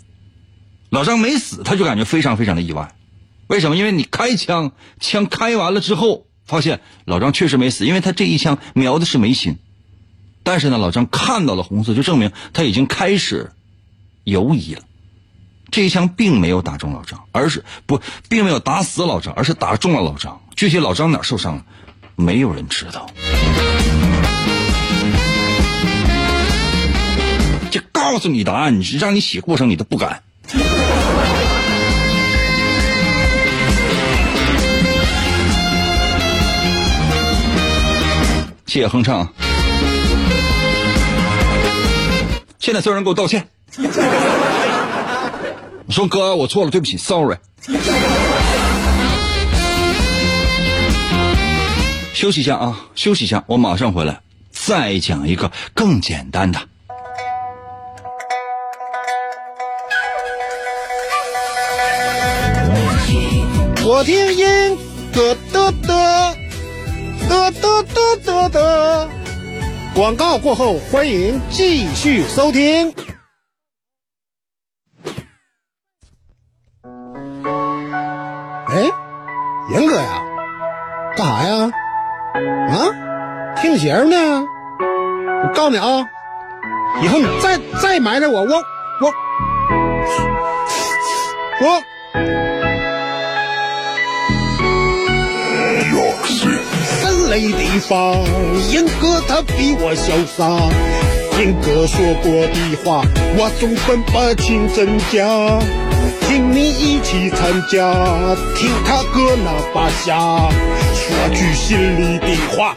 [0.91, 2.93] 老张没死，他就感觉非常非常的意外。
[3.47, 3.77] 为什么？
[3.77, 9.59] 因为你开枪，枪开完了之后，发现老张确实没死，因为他这一枪瞄的是眉心。
[10.43, 13.53] 但是呢，老张看到了红色，就证明他已经开始
[14.25, 14.83] 犹疑了。
[15.71, 20.43] 这一枪并没有打中老张，而是不，并没有打死老张，而是打中了老张。
[20.57, 21.65] 具体老张哪受伤了，
[22.17, 23.09] 没有人知道。
[27.73, 30.23] 就告诉你答案，你让你写过程你都不敢。
[38.67, 39.27] 谢谢哼唱。
[42.59, 43.49] 现在所有人给我道歉。
[45.87, 47.39] 你说哥，我错了，对不起，sorry。
[52.13, 56.61] 休息一下啊，休息一下，我马上回来，再讲一个更简单的。
[64.05, 64.47] 听音，
[65.13, 66.35] 嘚嘚嘚，
[67.29, 69.09] 嘚嘚嘚嘚嘚。
[69.95, 72.93] 广告过后，欢迎继续收听。
[78.69, 78.91] 哎，
[79.71, 80.23] 严哥呀，
[81.17, 81.71] 干啥呀？
[82.71, 84.17] 啊，听节目呢。
[85.45, 86.09] 我告诉你啊，
[87.03, 88.65] 以后你再再埋汰，我我
[89.01, 89.13] 我。
[91.61, 91.83] 我
[97.33, 98.23] 没地方，
[98.71, 100.69] 英哥他比我潇洒。
[101.41, 103.03] 英哥说过的话，
[103.39, 105.59] 我总分不清真假。
[106.29, 107.91] 请你一起参加，
[108.55, 110.51] 听他哥那把瞎，
[110.93, 112.77] 说句心里的话，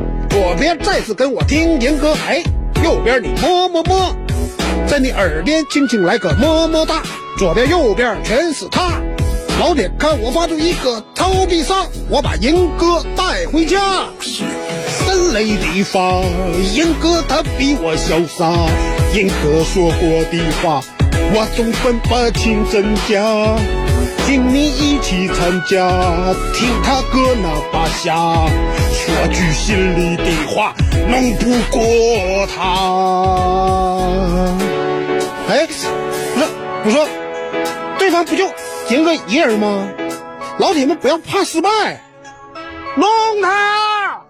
[0.41, 2.41] 左边再次跟我听严哥，哎，
[2.83, 4.15] 右边你么么么，
[4.87, 7.03] 在你耳边轻轻来个么么哒，
[7.37, 8.99] 左边右边全是他。
[9.59, 14.05] 老铁，看我发出一个投币杀，我把严哥带回家。
[14.87, 16.23] 三雷地方，
[16.73, 18.51] 严哥他比我潇洒，
[19.13, 20.81] 严哥说过的话，
[21.35, 23.21] 我总分不清真假。
[24.31, 25.89] 请你一起参加，
[26.53, 28.15] 听他哥那把瞎，
[28.89, 30.73] 说句心里的话，
[31.09, 32.63] 弄不过他。
[35.49, 35.67] 哎，
[36.37, 36.47] 那
[36.85, 37.05] 我说，
[37.99, 38.47] 对方不就
[38.87, 39.85] 杰哥一人吗？
[40.59, 42.01] 老铁们不要怕失败，
[42.95, 43.09] 弄
[43.43, 44.23] 他！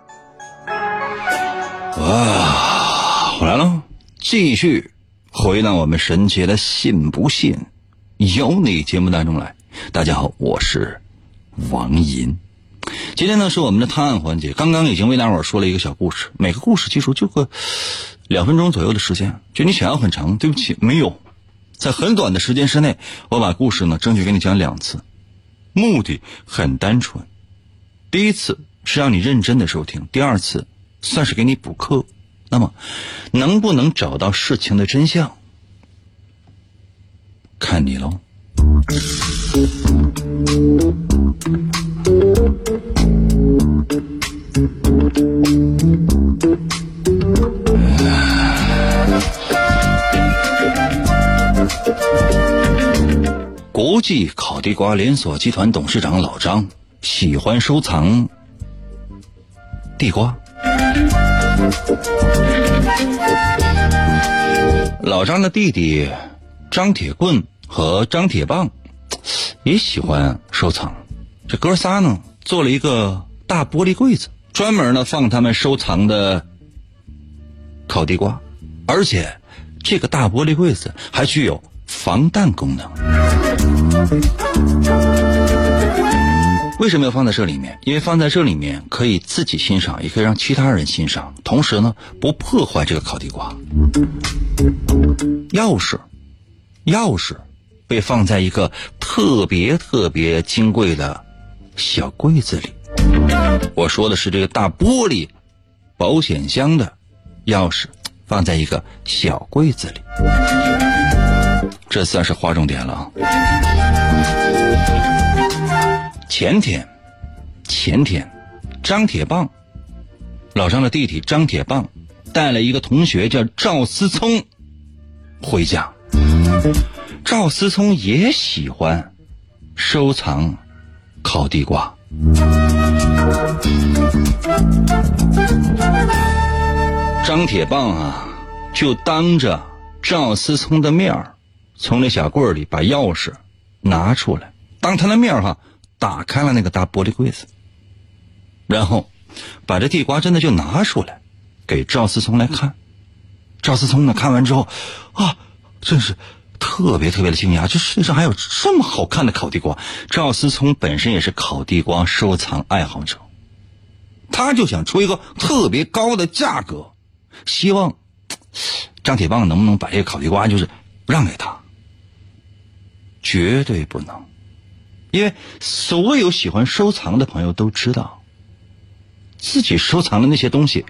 [2.02, 3.84] 啊，回来了，
[4.20, 4.92] 继续
[5.32, 7.56] 回到我们神奇的信不信
[8.18, 9.54] 由你节目当中来。
[9.92, 11.02] 大家好，我是
[11.70, 12.38] 王银。
[13.16, 17.50] 今天呢是我们的探案环节，刚刚已经为大伙儿说了一个小故事，每个故事其实就个
[18.28, 21.20] 两分钟左右的时间，就你想要很长，对不起，没有，
[21.78, 22.98] 在很短的时间之内，
[23.30, 25.04] 我把故事呢争取给你讲两次，
[25.74, 27.26] 目的很单纯，
[28.10, 30.68] 第一次是让你认真的收听，第二次
[31.02, 32.06] 算是给你补课。
[32.50, 32.74] 那么，
[33.32, 35.38] 能不能找到事情的真相，
[37.60, 38.20] 看你喽。
[53.72, 56.68] 国际烤地瓜连锁集团董事长老张
[57.02, 58.28] 喜欢收藏
[59.98, 60.36] 地瓜。
[65.02, 66.10] 老张的弟弟
[66.70, 68.70] 张铁棍和张铁棒
[69.64, 70.94] 也喜欢收藏，
[71.48, 76.46] 这哥仨呢做了一个大玻璃柜子，专门呢放他们收藏的
[77.88, 78.42] 烤地瓜，
[78.88, 79.38] 而且
[79.82, 82.92] 这个大玻璃柜子还具有防弹功能。
[86.80, 87.80] 为什么要放在这里面？
[87.86, 93.56] 因为放在这里面可以自己欣赏，也可以让其他人欣赏，同时呢不破坏这个烤地瓜。
[95.52, 95.98] 钥匙，
[96.86, 97.38] 钥匙
[97.92, 101.26] 被放在一个特别特别金贵的
[101.76, 102.74] 小柜子里。
[103.76, 105.28] 我说的是这个大玻璃
[105.98, 106.94] 保险箱的
[107.48, 107.88] 钥匙
[108.26, 110.00] 放在一个小柜子里，
[111.90, 113.12] 这算是划重点了啊。
[116.30, 116.88] 前天，
[117.68, 118.26] 前天，
[118.82, 119.50] 张铁棒，
[120.54, 121.90] 老张的弟弟张铁棒，
[122.32, 124.46] 带了一个同学叫赵思聪
[125.42, 125.92] 回家。
[127.24, 129.14] 赵思聪也喜欢
[129.76, 130.58] 收藏
[131.22, 131.96] 烤地瓜。
[137.26, 138.28] 张铁棒啊，
[138.74, 139.64] 就当着
[140.02, 141.36] 赵思聪的面儿，
[141.76, 143.34] 从那小柜里把钥匙
[143.82, 145.58] 拿出来，当他的面儿哈。
[146.00, 147.46] 打开了那个大玻璃柜子，
[148.66, 149.08] 然后
[149.68, 151.22] 把这地瓜真的就拿出来，
[151.68, 152.74] 给赵思聪来看。
[153.62, 154.68] 赵思聪呢看完之后，
[155.14, 155.38] 啊，
[155.80, 156.18] 真是
[156.62, 159.78] 特别特别的惊讶，这世界上还有这么好看的烤地瓜。
[160.10, 163.18] 赵思聪本身也是烤地瓜收藏爱好者，
[164.32, 166.94] 他就想出一个特别高的价格，
[167.46, 167.96] 希望
[169.04, 170.70] 张铁棒能不能把这个烤地瓜就是
[171.08, 171.62] 让给他，
[173.24, 174.28] 绝对不能。
[175.10, 178.22] 因为所有喜欢收藏的朋友都知道，
[179.38, 180.86] 自己收藏的那些东西，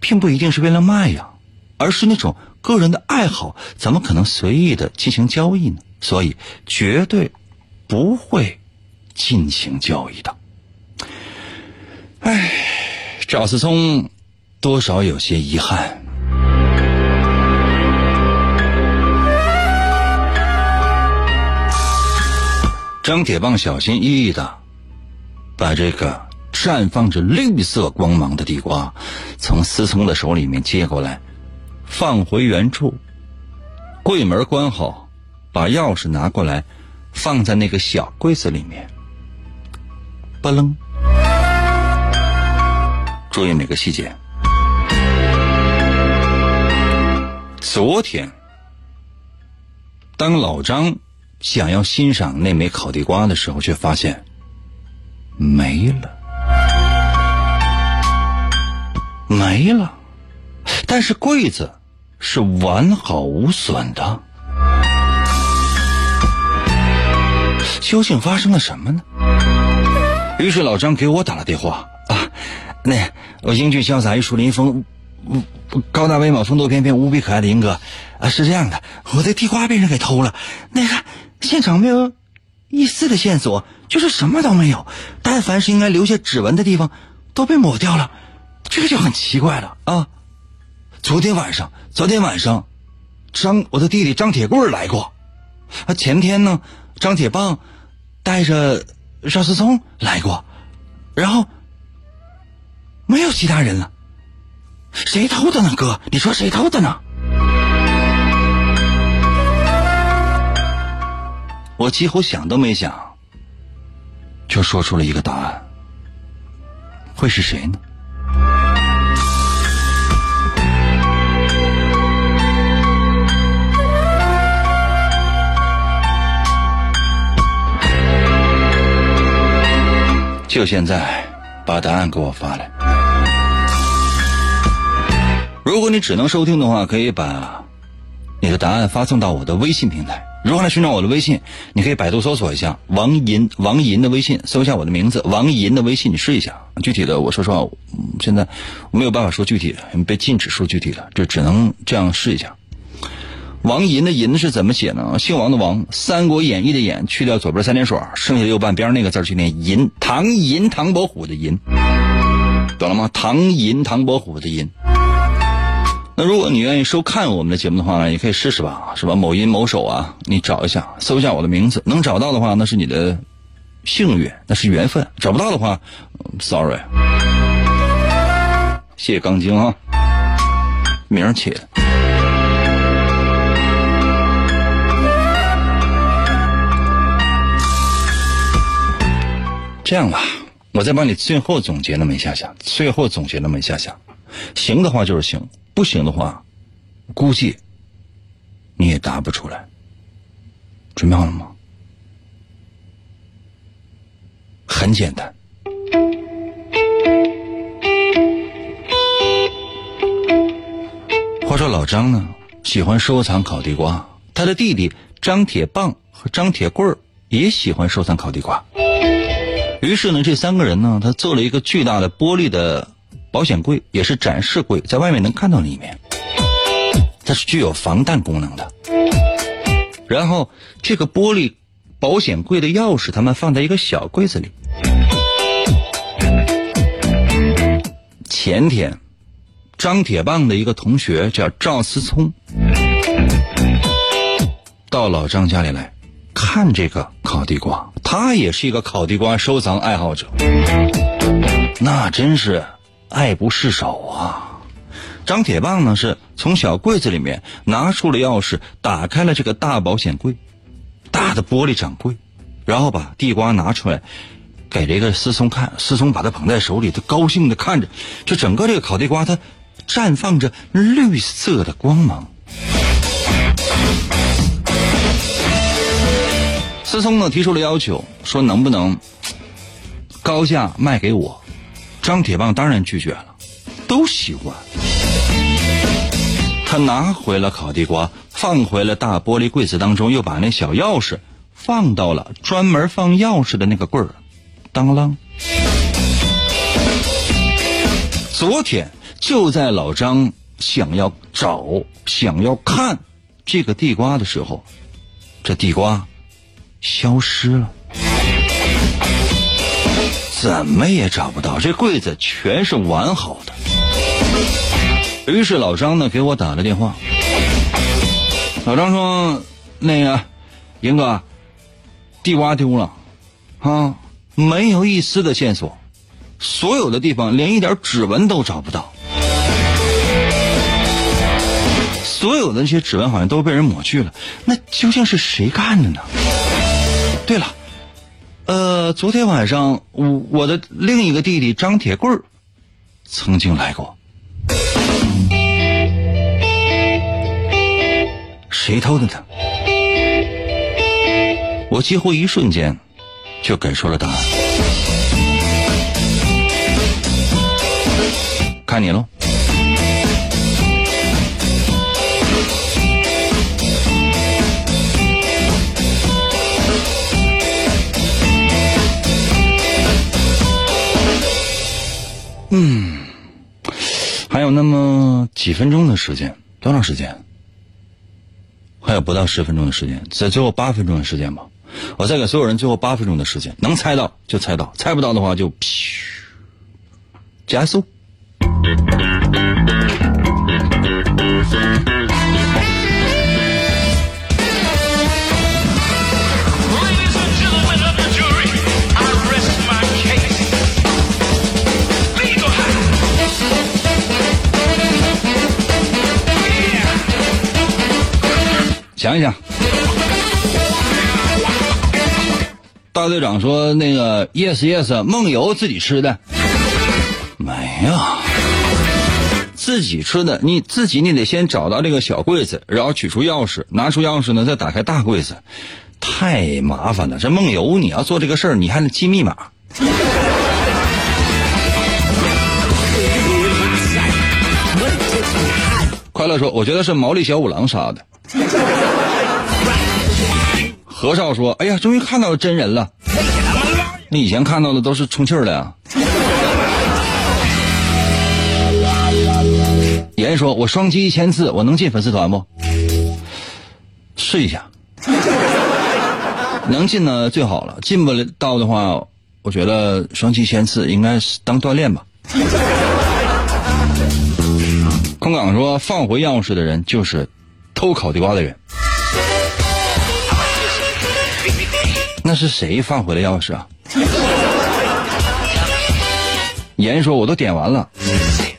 [0.00, 1.30] 并不一定是为了卖呀，
[1.78, 2.36] 而是那种
[2.66, 5.76] 个人的爱好，怎么可能随意的进行交易呢？
[6.00, 6.34] 所以
[6.66, 7.30] 绝对
[7.86, 8.58] 不会
[9.14, 10.36] 进行交易的。
[12.18, 12.50] 唉，
[13.28, 14.10] 赵思聪
[14.60, 16.02] 多少有些遗憾。
[23.04, 24.56] 张铁棒小心翼翼的
[25.56, 28.92] 把这个绽放着绿色光芒的地瓜
[29.38, 31.20] 从思聪的手里面接过来，
[31.86, 32.94] 放回原处，
[34.02, 35.08] 柜门关好，
[35.52, 36.62] 把钥匙拿过来，
[37.12, 38.86] 放在那个小柜子里面。
[40.42, 40.76] 不楞，
[43.30, 44.14] 注意每个细节。
[47.60, 48.30] 昨天，
[50.16, 50.96] 当老张。
[51.38, 54.24] 想要欣赏那枚烤地瓜的时候，却发现
[55.36, 56.10] 没了，
[59.28, 59.95] 没了。
[60.86, 61.72] 但是柜子
[62.18, 64.20] 是完好无损的，
[67.80, 69.02] 究竟发生了什么呢？
[70.38, 72.28] 于是老张给我打了电话啊，
[72.84, 73.10] 那
[73.42, 74.84] 我英俊潇洒、玉树临风、
[75.92, 77.80] 高大威猛、风度翩翩、无比可爱的英哥
[78.18, 78.82] 啊，是这样的，
[79.14, 80.34] 我的地瓜被人给偷了，
[80.70, 80.94] 那个。
[81.42, 82.12] 现场没有
[82.70, 84.86] 一丝的线索，就是什么都没有。
[85.22, 86.90] 但凡是应该留下指纹的地方，
[87.34, 88.10] 都被抹掉了，
[88.64, 90.08] 这个就很奇怪了啊！
[91.06, 92.66] 昨天晚上，昨天晚上，
[93.32, 95.12] 张我的弟弟张铁棍来过，
[95.86, 96.60] 啊，前天呢，
[96.96, 97.60] 张铁棒
[98.24, 98.84] 带着
[99.28, 100.44] 邵思聪来过，
[101.14, 101.46] 然后
[103.06, 103.92] 没有其他人了。
[104.90, 106.00] 谁偷的呢，哥？
[106.10, 106.98] 你说谁偷的呢？
[111.76, 113.14] 我几乎想都没想，
[114.48, 115.68] 就说出了一个答案。
[117.14, 117.78] 会是谁呢？
[130.56, 131.22] 就现在，
[131.66, 132.70] 把答案给我发来。
[135.62, 137.62] 如果你只能收听的话，可以把
[138.40, 140.24] 你的答案发送到我的微信平台。
[140.46, 141.42] 如何来寻找我的微信？
[141.74, 146.54] 你可以百度搜索一下王银，王银的微信，搜一下我的名字王银的微信，你试一下。
[146.82, 147.68] 具体的，我说实话，
[148.20, 148.48] 现在
[148.90, 152.56] 没有办法说具体的，被禁止说具体的，就只能这样试一下。
[153.66, 155.16] 王银的银是怎么写呢？
[155.18, 159.90] 姓王的王，《三国演义》的演，去掉左边三点水，剩下右半边那个字去念银。
[159.98, 161.58] 唐银，唐伯虎的银，
[162.78, 163.10] 懂了吗？
[163.12, 164.70] 唐银，唐伯虎的银。
[166.14, 169.16] 那如果你愿意收看我们的节目的话呢，也可以试试吧，是吧？
[169.16, 173.18] 某音某手啊，你找一下，搜一下我的名字，能找到的话，那是你的
[173.82, 175.80] 幸运，那是缘分；找不到的话
[176.38, 176.78] ，sorry。
[178.96, 179.74] 谢谢钢筋啊，
[181.08, 181.85] 名儿起的。
[189.86, 190.20] 这样吧，
[190.72, 193.96] 我再帮你最后总结那么一下下，最后总结那么一下下，
[194.56, 195.40] 行的话就是行。
[195.74, 196.42] 不行的话，
[197.14, 197.56] 估计
[198.74, 199.64] 你也答不出来。
[200.96, 201.52] 准备好了吗？
[204.66, 205.32] 很简单。
[211.48, 212.26] 话说老张呢，
[212.64, 218.65] 喜欢收藏烤地瓜，他的弟弟张铁棒和张铁棍儿也喜欢收藏烤地瓜。
[219.82, 222.88] 于是呢，这三个人呢，他做了一个巨大的玻璃的。
[223.32, 225.98] 保险柜也是展示柜，在外面能看到里面，
[227.22, 228.72] 它是具有防弹功能的。
[230.08, 230.48] 然后
[230.80, 231.52] 这个玻璃
[231.98, 234.50] 保险柜的钥匙，他们放在一个小柜子里。
[238.30, 238.98] 前天，
[239.76, 242.32] 张铁棒的一个同学叫赵思聪，
[244.88, 245.92] 到老张家里来
[246.36, 250.26] 看这个烤地瓜，他也是一个烤地瓜收藏爱好者，
[251.80, 252.62] 那真是。
[253.08, 254.58] 爱不释手啊！
[255.24, 260.36] 张铁棒呢是从小柜子里面拿出了钥匙，打开了这个大保险柜，
[261.12, 262.16] 大的玻璃掌柜，
[262.64, 264.02] 然后把地瓜拿出来
[264.68, 265.74] 给这个思聪看。
[265.78, 267.88] 思聪把它捧在手里，他高兴的看着，
[268.24, 269.38] 就整个这个烤地瓜它
[269.86, 272.32] 绽放着绿色的光芒。
[276.96, 278.96] 思聪呢提出了要求，说能不能
[280.22, 281.42] 高价卖给我？
[282.00, 283.36] 张铁棒当然拒绝了，
[283.86, 284.54] 都喜欢。
[286.64, 291.18] 他拿回了烤地瓜，放回了大玻璃柜子当中，又把那小钥匙
[291.52, 294.14] 放到了专门放钥匙的那个柜儿。
[294.72, 295.16] 当啷！
[298.32, 298.90] 昨天
[299.20, 301.62] 就在老张想要找、
[302.06, 303.00] 想要看
[303.44, 304.64] 这个地瓜的时候，
[305.44, 306.08] 这地瓜
[306.86, 307.68] 消失了，
[310.40, 311.58] 怎么也找不到。
[311.58, 313.52] 这柜子全是完好的。
[315.32, 316.94] 于是老张呢给我打了电话，
[318.64, 319.42] 老张说
[319.80, 320.20] ：“那个，
[320.80, 321.22] 英哥，
[322.22, 322.92] 地瓜丢了，
[323.58, 323.96] 啊，
[324.36, 325.76] 没有一丝的线索，
[326.38, 328.92] 所有的地方连一点指纹都找不到，
[332.04, 334.14] 所有的那些指纹好像都被人抹去了。
[334.44, 336.00] 那究竟是谁干的呢？
[337.26, 337.54] 对了，
[338.44, 342.22] 呃，昨天晚上我我的另一个弟弟张铁棍儿
[343.04, 343.96] 曾经来过。”
[348.48, 349.24] 谁偷的呢？
[351.68, 352.78] 我几乎一瞬间
[353.42, 354.16] 就给出了答案，
[358.64, 359.04] 看你喽。
[372.58, 372.96] 嗯，
[374.30, 377.22] 还有那么几分钟的时间，多长时间？
[378.80, 381.42] 还有不到十分钟的时间，在最后八分钟的时间吧，
[381.98, 385.52] 我再给所有人最后八分钟的时间，能猜到就猜到，猜不到的话就
[387.46, 387.84] 加速。
[409.06, 409.32] 想一想，
[412.92, 416.18] 大队长说那个 yes yes 梦游自己吃的，
[417.36, 417.52] 没
[417.86, 417.96] 有，
[419.54, 425.36] 自己吃的，你自己你得先找到这个小柜子，然后取出钥匙，拿出钥匙呢再打开大柜子，
[426.00, 427.16] 太麻烦了。
[427.20, 429.36] 这梦游你要做这个事儿，你还得记密码。
[436.10, 438.04] 快乐说，我觉得是毛利小五郎杀的。
[440.98, 442.88] 何少说：“哎呀，终于看到真人了。
[444.08, 445.74] 你以前看到的都是充气儿的呀。”
[450.16, 452.42] 言说：“我双击一千次，我能进粉丝团不？
[454.16, 454.64] 试一下，
[456.70, 457.76] 能进呢最好了。
[457.82, 459.04] 进不到的话，
[459.42, 462.06] 我觉得双击一千次应该是当锻炼吧。”
[465.18, 467.28] 空港说：“放回钥匙的人就是
[467.74, 468.56] 偷烤地瓜的人。”
[472.26, 473.68] 那是谁放回的钥匙啊？
[476.74, 477.88] 言说：“我都点完了，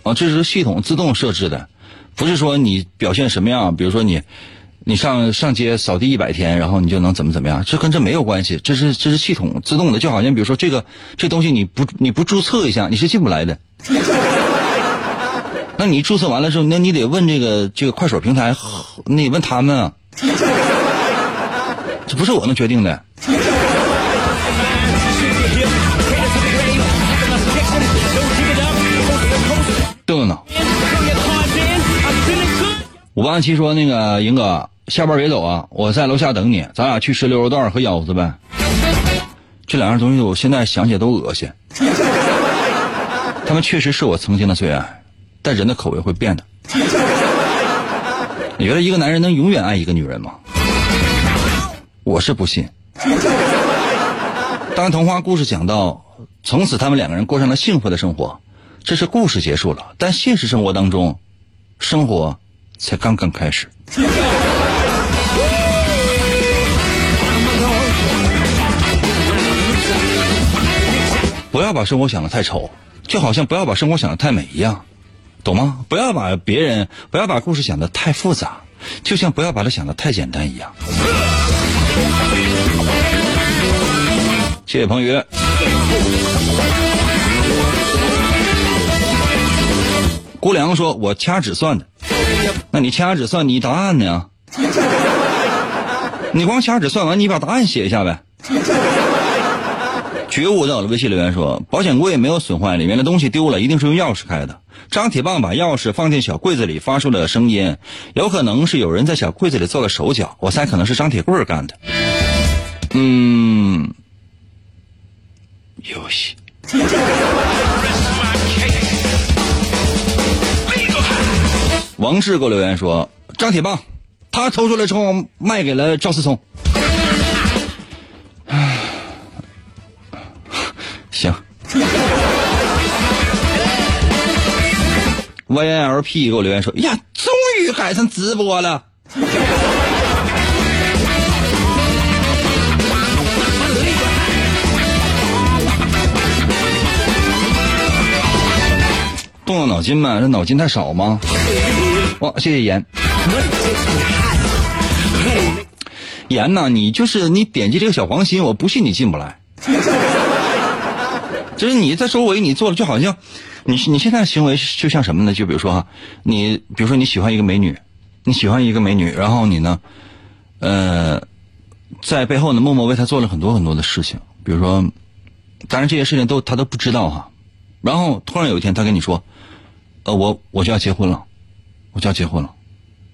[0.03, 1.68] 啊，这是系统自动设置的，
[2.15, 4.22] 不是说你表现什么样，比如说你，
[4.80, 10.86] 你上上街扫地一百天，然后你就能怎么怎么样，这跟这没有关系，这是这是系统自动的，就好像比如说这个
[11.18, 13.57] 这东西你不你不注册一下，你是进不来的。
[15.78, 18.55] 那你注册完了之后，那你得问这个这个快手平台，
[19.05, 19.93] 你得问他们啊，
[22.07, 23.03] 这不是我能决定的。”
[30.08, 30.39] 逗呢。
[33.14, 38.34] 五八七说：“那个银哥，下班别走啊，我在楼下等你，咱俩去吃溜肉段和腰子呗。
[39.68, 41.49] 这两样东西我现在想起来都恶心。
[43.45, 45.03] 他们确实是我曾经的最爱，
[45.41, 46.43] 但人的口味会变的。
[48.58, 50.36] 你觉得一个男人能永远爱一个女人吗？
[52.05, 52.70] 我是不信。
[54.74, 56.05] 当童话故事讲到
[56.43, 58.39] 从此他们两个人过上了幸福的生活。”
[58.88, 61.19] 这是故事结束了，但现实生活当中，
[61.77, 62.39] 生活
[62.77, 63.67] 才刚刚开始。
[71.51, 72.71] 不要把生活想的太丑，
[73.05, 74.85] 就好像不要把生活想的太美一样，
[75.43, 75.79] 懂吗？
[75.89, 78.61] 不要把别人，不要把故事想的太复杂，
[79.03, 80.73] 就像不要把它想的太简单一样。
[84.65, 85.21] 谢谢彭宇。
[90.39, 91.85] 胡良说：“我掐指算的，
[92.71, 94.27] 那你掐指算，你答案呢？
[96.31, 98.21] 你光掐指算完，你把答案写一下呗。”
[100.29, 104.61] 觉悟在我的微信留言说：“保险柜没有损坏，里面的东西丢了，一定是用钥匙开的。
[104.91, 107.75] 张铁棒把钥匙放进小柜子里，发出了声音，
[108.13, 110.38] 有可能是有人在小柜子里做了手脚。
[110.39, 111.75] 我猜可能是张铁棍干的。
[112.93, 113.93] 嗯，
[115.81, 116.35] 游戏。”
[121.97, 123.79] 王志给我留言说：“张铁棒，
[124.31, 126.39] 他抽出来之后卖给了赵思聪。”，
[131.09, 131.33] 行。
[135.47, 137.33] YLP 给我留言说：“呀，终
[137.63, 138.83] 于赶上直播了。”
[149.45, 151.21] 动动脑筋呗，这脑筋太少吗？
[152.20, 152.86] 哇，谢谢严。
[156.30, 159.39] 严呐，你就是你点击这个小黄心，我不信你进不来。
[161.57, 163.18] 就是你在周围你做的就好像，
[163.65, 165.34] 你你现在行为就像什么呢？
[165.34, 165.88] 就比如说哈，
[166.24, 167.78] 你比如说你喜欢一个美女，
[168.24, 169.80] 你喜欢一个美女，然后你呢，
[170.59, 171.22] 呃，
[172.01, 174.84] 在背后呢默默为她做了很多很多的事情，比如说，
[175.68, 177.30] 当然这些事情都她都不知道哈。
[177.82, 179.24] 然后突然有一天她跟你说，
[180.03, 181.24] 呃，我我就要结婚了，
[181.97, 182.53] 我就要结婚了，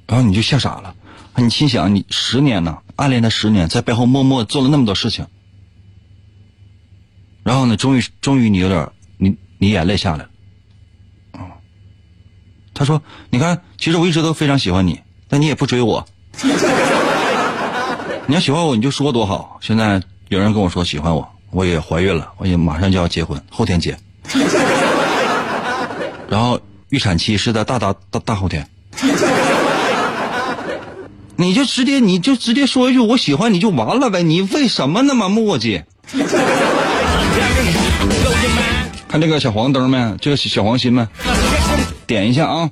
[0.07, 0.93] 然后你就吓傻了，
[1.37, 5.25] 你心想你十年呢，暗恋她十年，在背后默默做了那么多事情。
[7.43, 10.29] 然后呢，终于，终于你有点，你你眼泪下来了，
[11.31, 11.55] 啊，
[12.73, 16.05] 他说：“你看，其实我一直都非常喜欢你，但你也不追我。
[18.27, 19.59] 你要喜欢我，你就说多好。
[19.61, 23.97] 现在有人跟我说喜欢我，我也怀孕了，我也马上就要结婚，后天结。
[26.27, 26.59] 然后
[26.89, 28.69] 预产期是在大大大大后天，
[31.35, 35.83] 你就直接你就直接说一句我喜欢你就完了呗，你为什么那么磨叽？”
[39.07, 40.15] 看这个小黄灯没？
[40.21, 41.07] 这个小黄心没？
[42.07, 42.69] 点一下啊！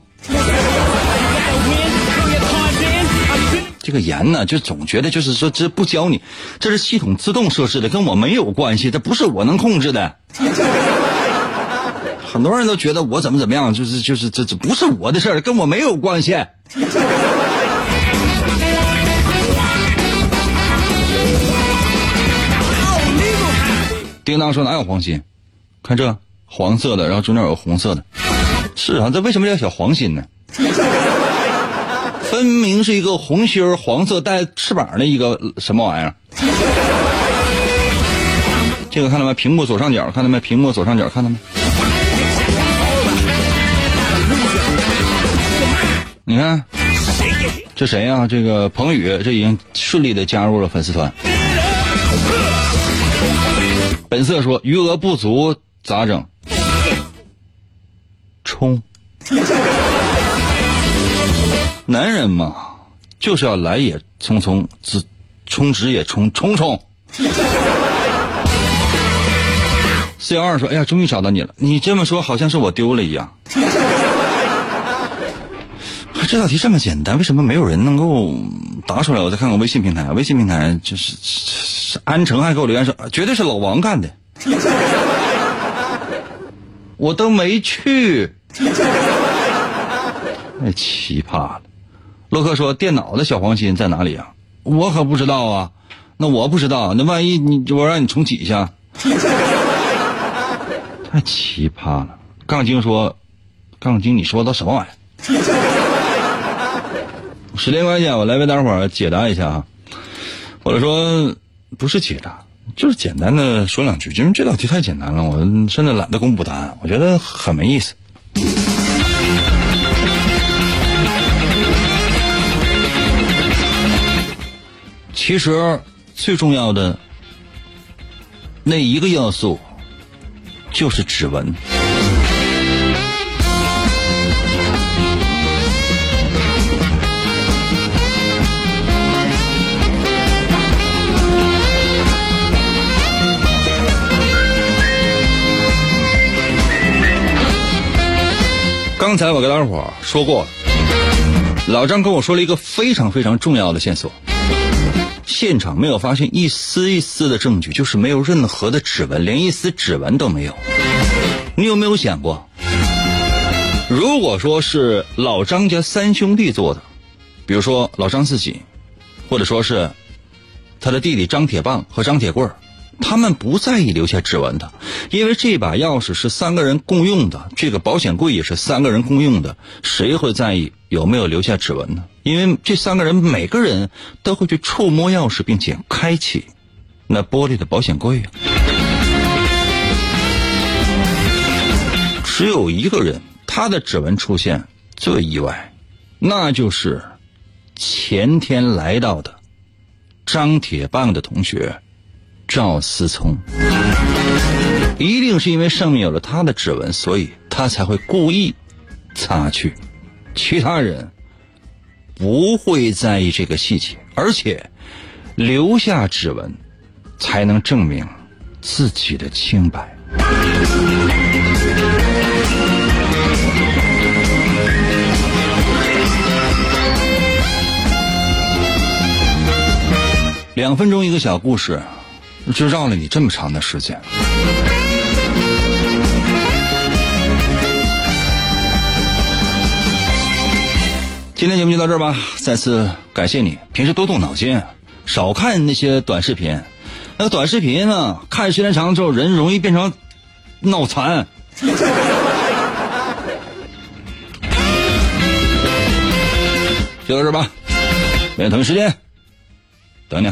[3.83, 6.21] 这个盐呢，就总觉得就是说这不教你，
[6.59, 10.15] 这是系统自动设置的，跟我没有关系，这不是我能控制的。
[12.31, 16.31] 很多人都觉得我怎么怎么样，就是就是这这不是我的事儿，跟我没有关系。
[24.23, 25.21] 叮当说哪有黄心？
[25.83, 26.15] 看这。
[26.45, 28.03] 黄色的，然后中间有个红色的，
[28.75, 30.23] 是啊，这为什么叫小黄心呢？
[32.29, 36.13] 分明是一个红心儿，黄色带翅膀的一个什么玩意儿？
[38.89, 39.33] 这个看到没？
[39.33, 40.41] 屏幕左上角看到没？
[40.41, 41.37] 屏幕左上角看到没？
[46.31, 46.63] 你看，
[47.75, 48.25] 这谁呀？
[48.25, 51.11] 这个彭宇，这已经顺利的加入了粉丝团。
[54.07, 56.25] 本色说余额不足咋整？
[58.45, 58.81] 冲！
[61.85, 62.55] 男人嘛，
[63.19, 65.03] 就是要来也匆匆，直
[65.45, 66.81] 充值也冲冲冲。
[70.17, 71.53] 四幺二说：“哎呀，终于找到你了！
[71.57, 73.33] 你这么说，好像是我丢了一样。
[76.31, 78.33] 这道题这么简单，为什么没有人能够
[78.87, 79.19] 答出来？
[79.19, 84.09] 我再看看微信平台，微信平台就是安城还给我留言说，绝对是老王干的。
[86.95, 88.33] 我都没去。
[90.61, 91.63] 太奇葩了！
[92.29, 94.29] 洛克说：“电脑的小黄心在哪里啊？
[94.63, 95.71] 我可不知道啊。
[96.15, 98.69] 那我不知道，那万一你我让你重启一下。
[101.11, 102.15] 太奇葩了！
[102.47, 103.17] 杠精说
[103.81, 104.95] ：“杠精，你说的什么玩意儿？”
[107.57, 109.65] 时间关系啊，我来为大伙儿解答一下啊，
[110.63, 111.35] 或者说
[111.77, 112.43] 不是解答，
[112.75, 115.37] 就是简单的说两句，因为这道题太简单了，我
[115.69, 117.93] 甚至懒得公布答案，我觉得很没意思。
[125.13, 125.79] 其实
[126.15, 126.97] 最重要的
[128.63, 129.59] 那一个要素
[130.71, 131.53] 就是指纹。
[149.01, 150.47] 刚才我跟大伙说过了，
[151.65, 154.11] 老张跟我说了一个非常非常重要的线索。
[155.25, 160.55] 现场没有发现一丝一丝的证据，就是没有任何的指纹，连一丝指纹都没有。
[161.55, 162.47] 你有没有想过，
[163.89, 166.83] 如果说是老张家三兄弟做的，
[167.47, 168.61] 比如说老张自己，
[169.27, 169.89] 或者说是
[170.79, 172.55] 他的弟弟张铁棒和张铁棍儿，
[173.01, 174.71] 他们不在意留下指纹的，
[175.09, 182.05] 因为这把钥匙是三个人共用的，这个保险柜也是三个人共用的，谁会在意有没有留下指纹呢？
[182.23, 183.89] 因为这三个人每个人
[184.23, 186.45] 都会去触摸钥匙，并且开启
[187.07, 188.31] 那玻璃的保险柜啊。
[192.23, 195.73] 只有一个人，他的指纹出现最意外，
[196.17, 197.03] 那就是
[197.75, 199.35] 前天来到的
[200.25, 201.81] 张铁棒的同学
[202.53, 203.37] 赵思聪。
[204.99, 208.53] 一定是因为上面有了他的指纹，所以他才会故意
[209.15, 209.73] 擦去。
[210.35, 211.11] 其他人
[212.15, 214.69] 不会在意这个细节，而且
[215.35, 216.53] 留下指纹
[217.17, 218.05] 才能证明
[218.59, 219.95] 自己的清白。
[230.53, 231.81] 两分钟一个小故事，
[232.53, 233.99] 就绕了你这么长的时间。
[241.35, 243.57] 今天节目就到这儿吧，再次感谢你。
[243.73, 244.61] 平时多动脑筋，
[245.07, 246.61] 少看那些短视频。
[247.17, 249.91] 那个短视频呢，看时间长了之后，人容易变成
[250.59, 251.25] 脑残。
[257.07, 257.49] 就到这儿吧，
[258.35, 258.93] 明天同一时间
[260.07, 260.31] 等你。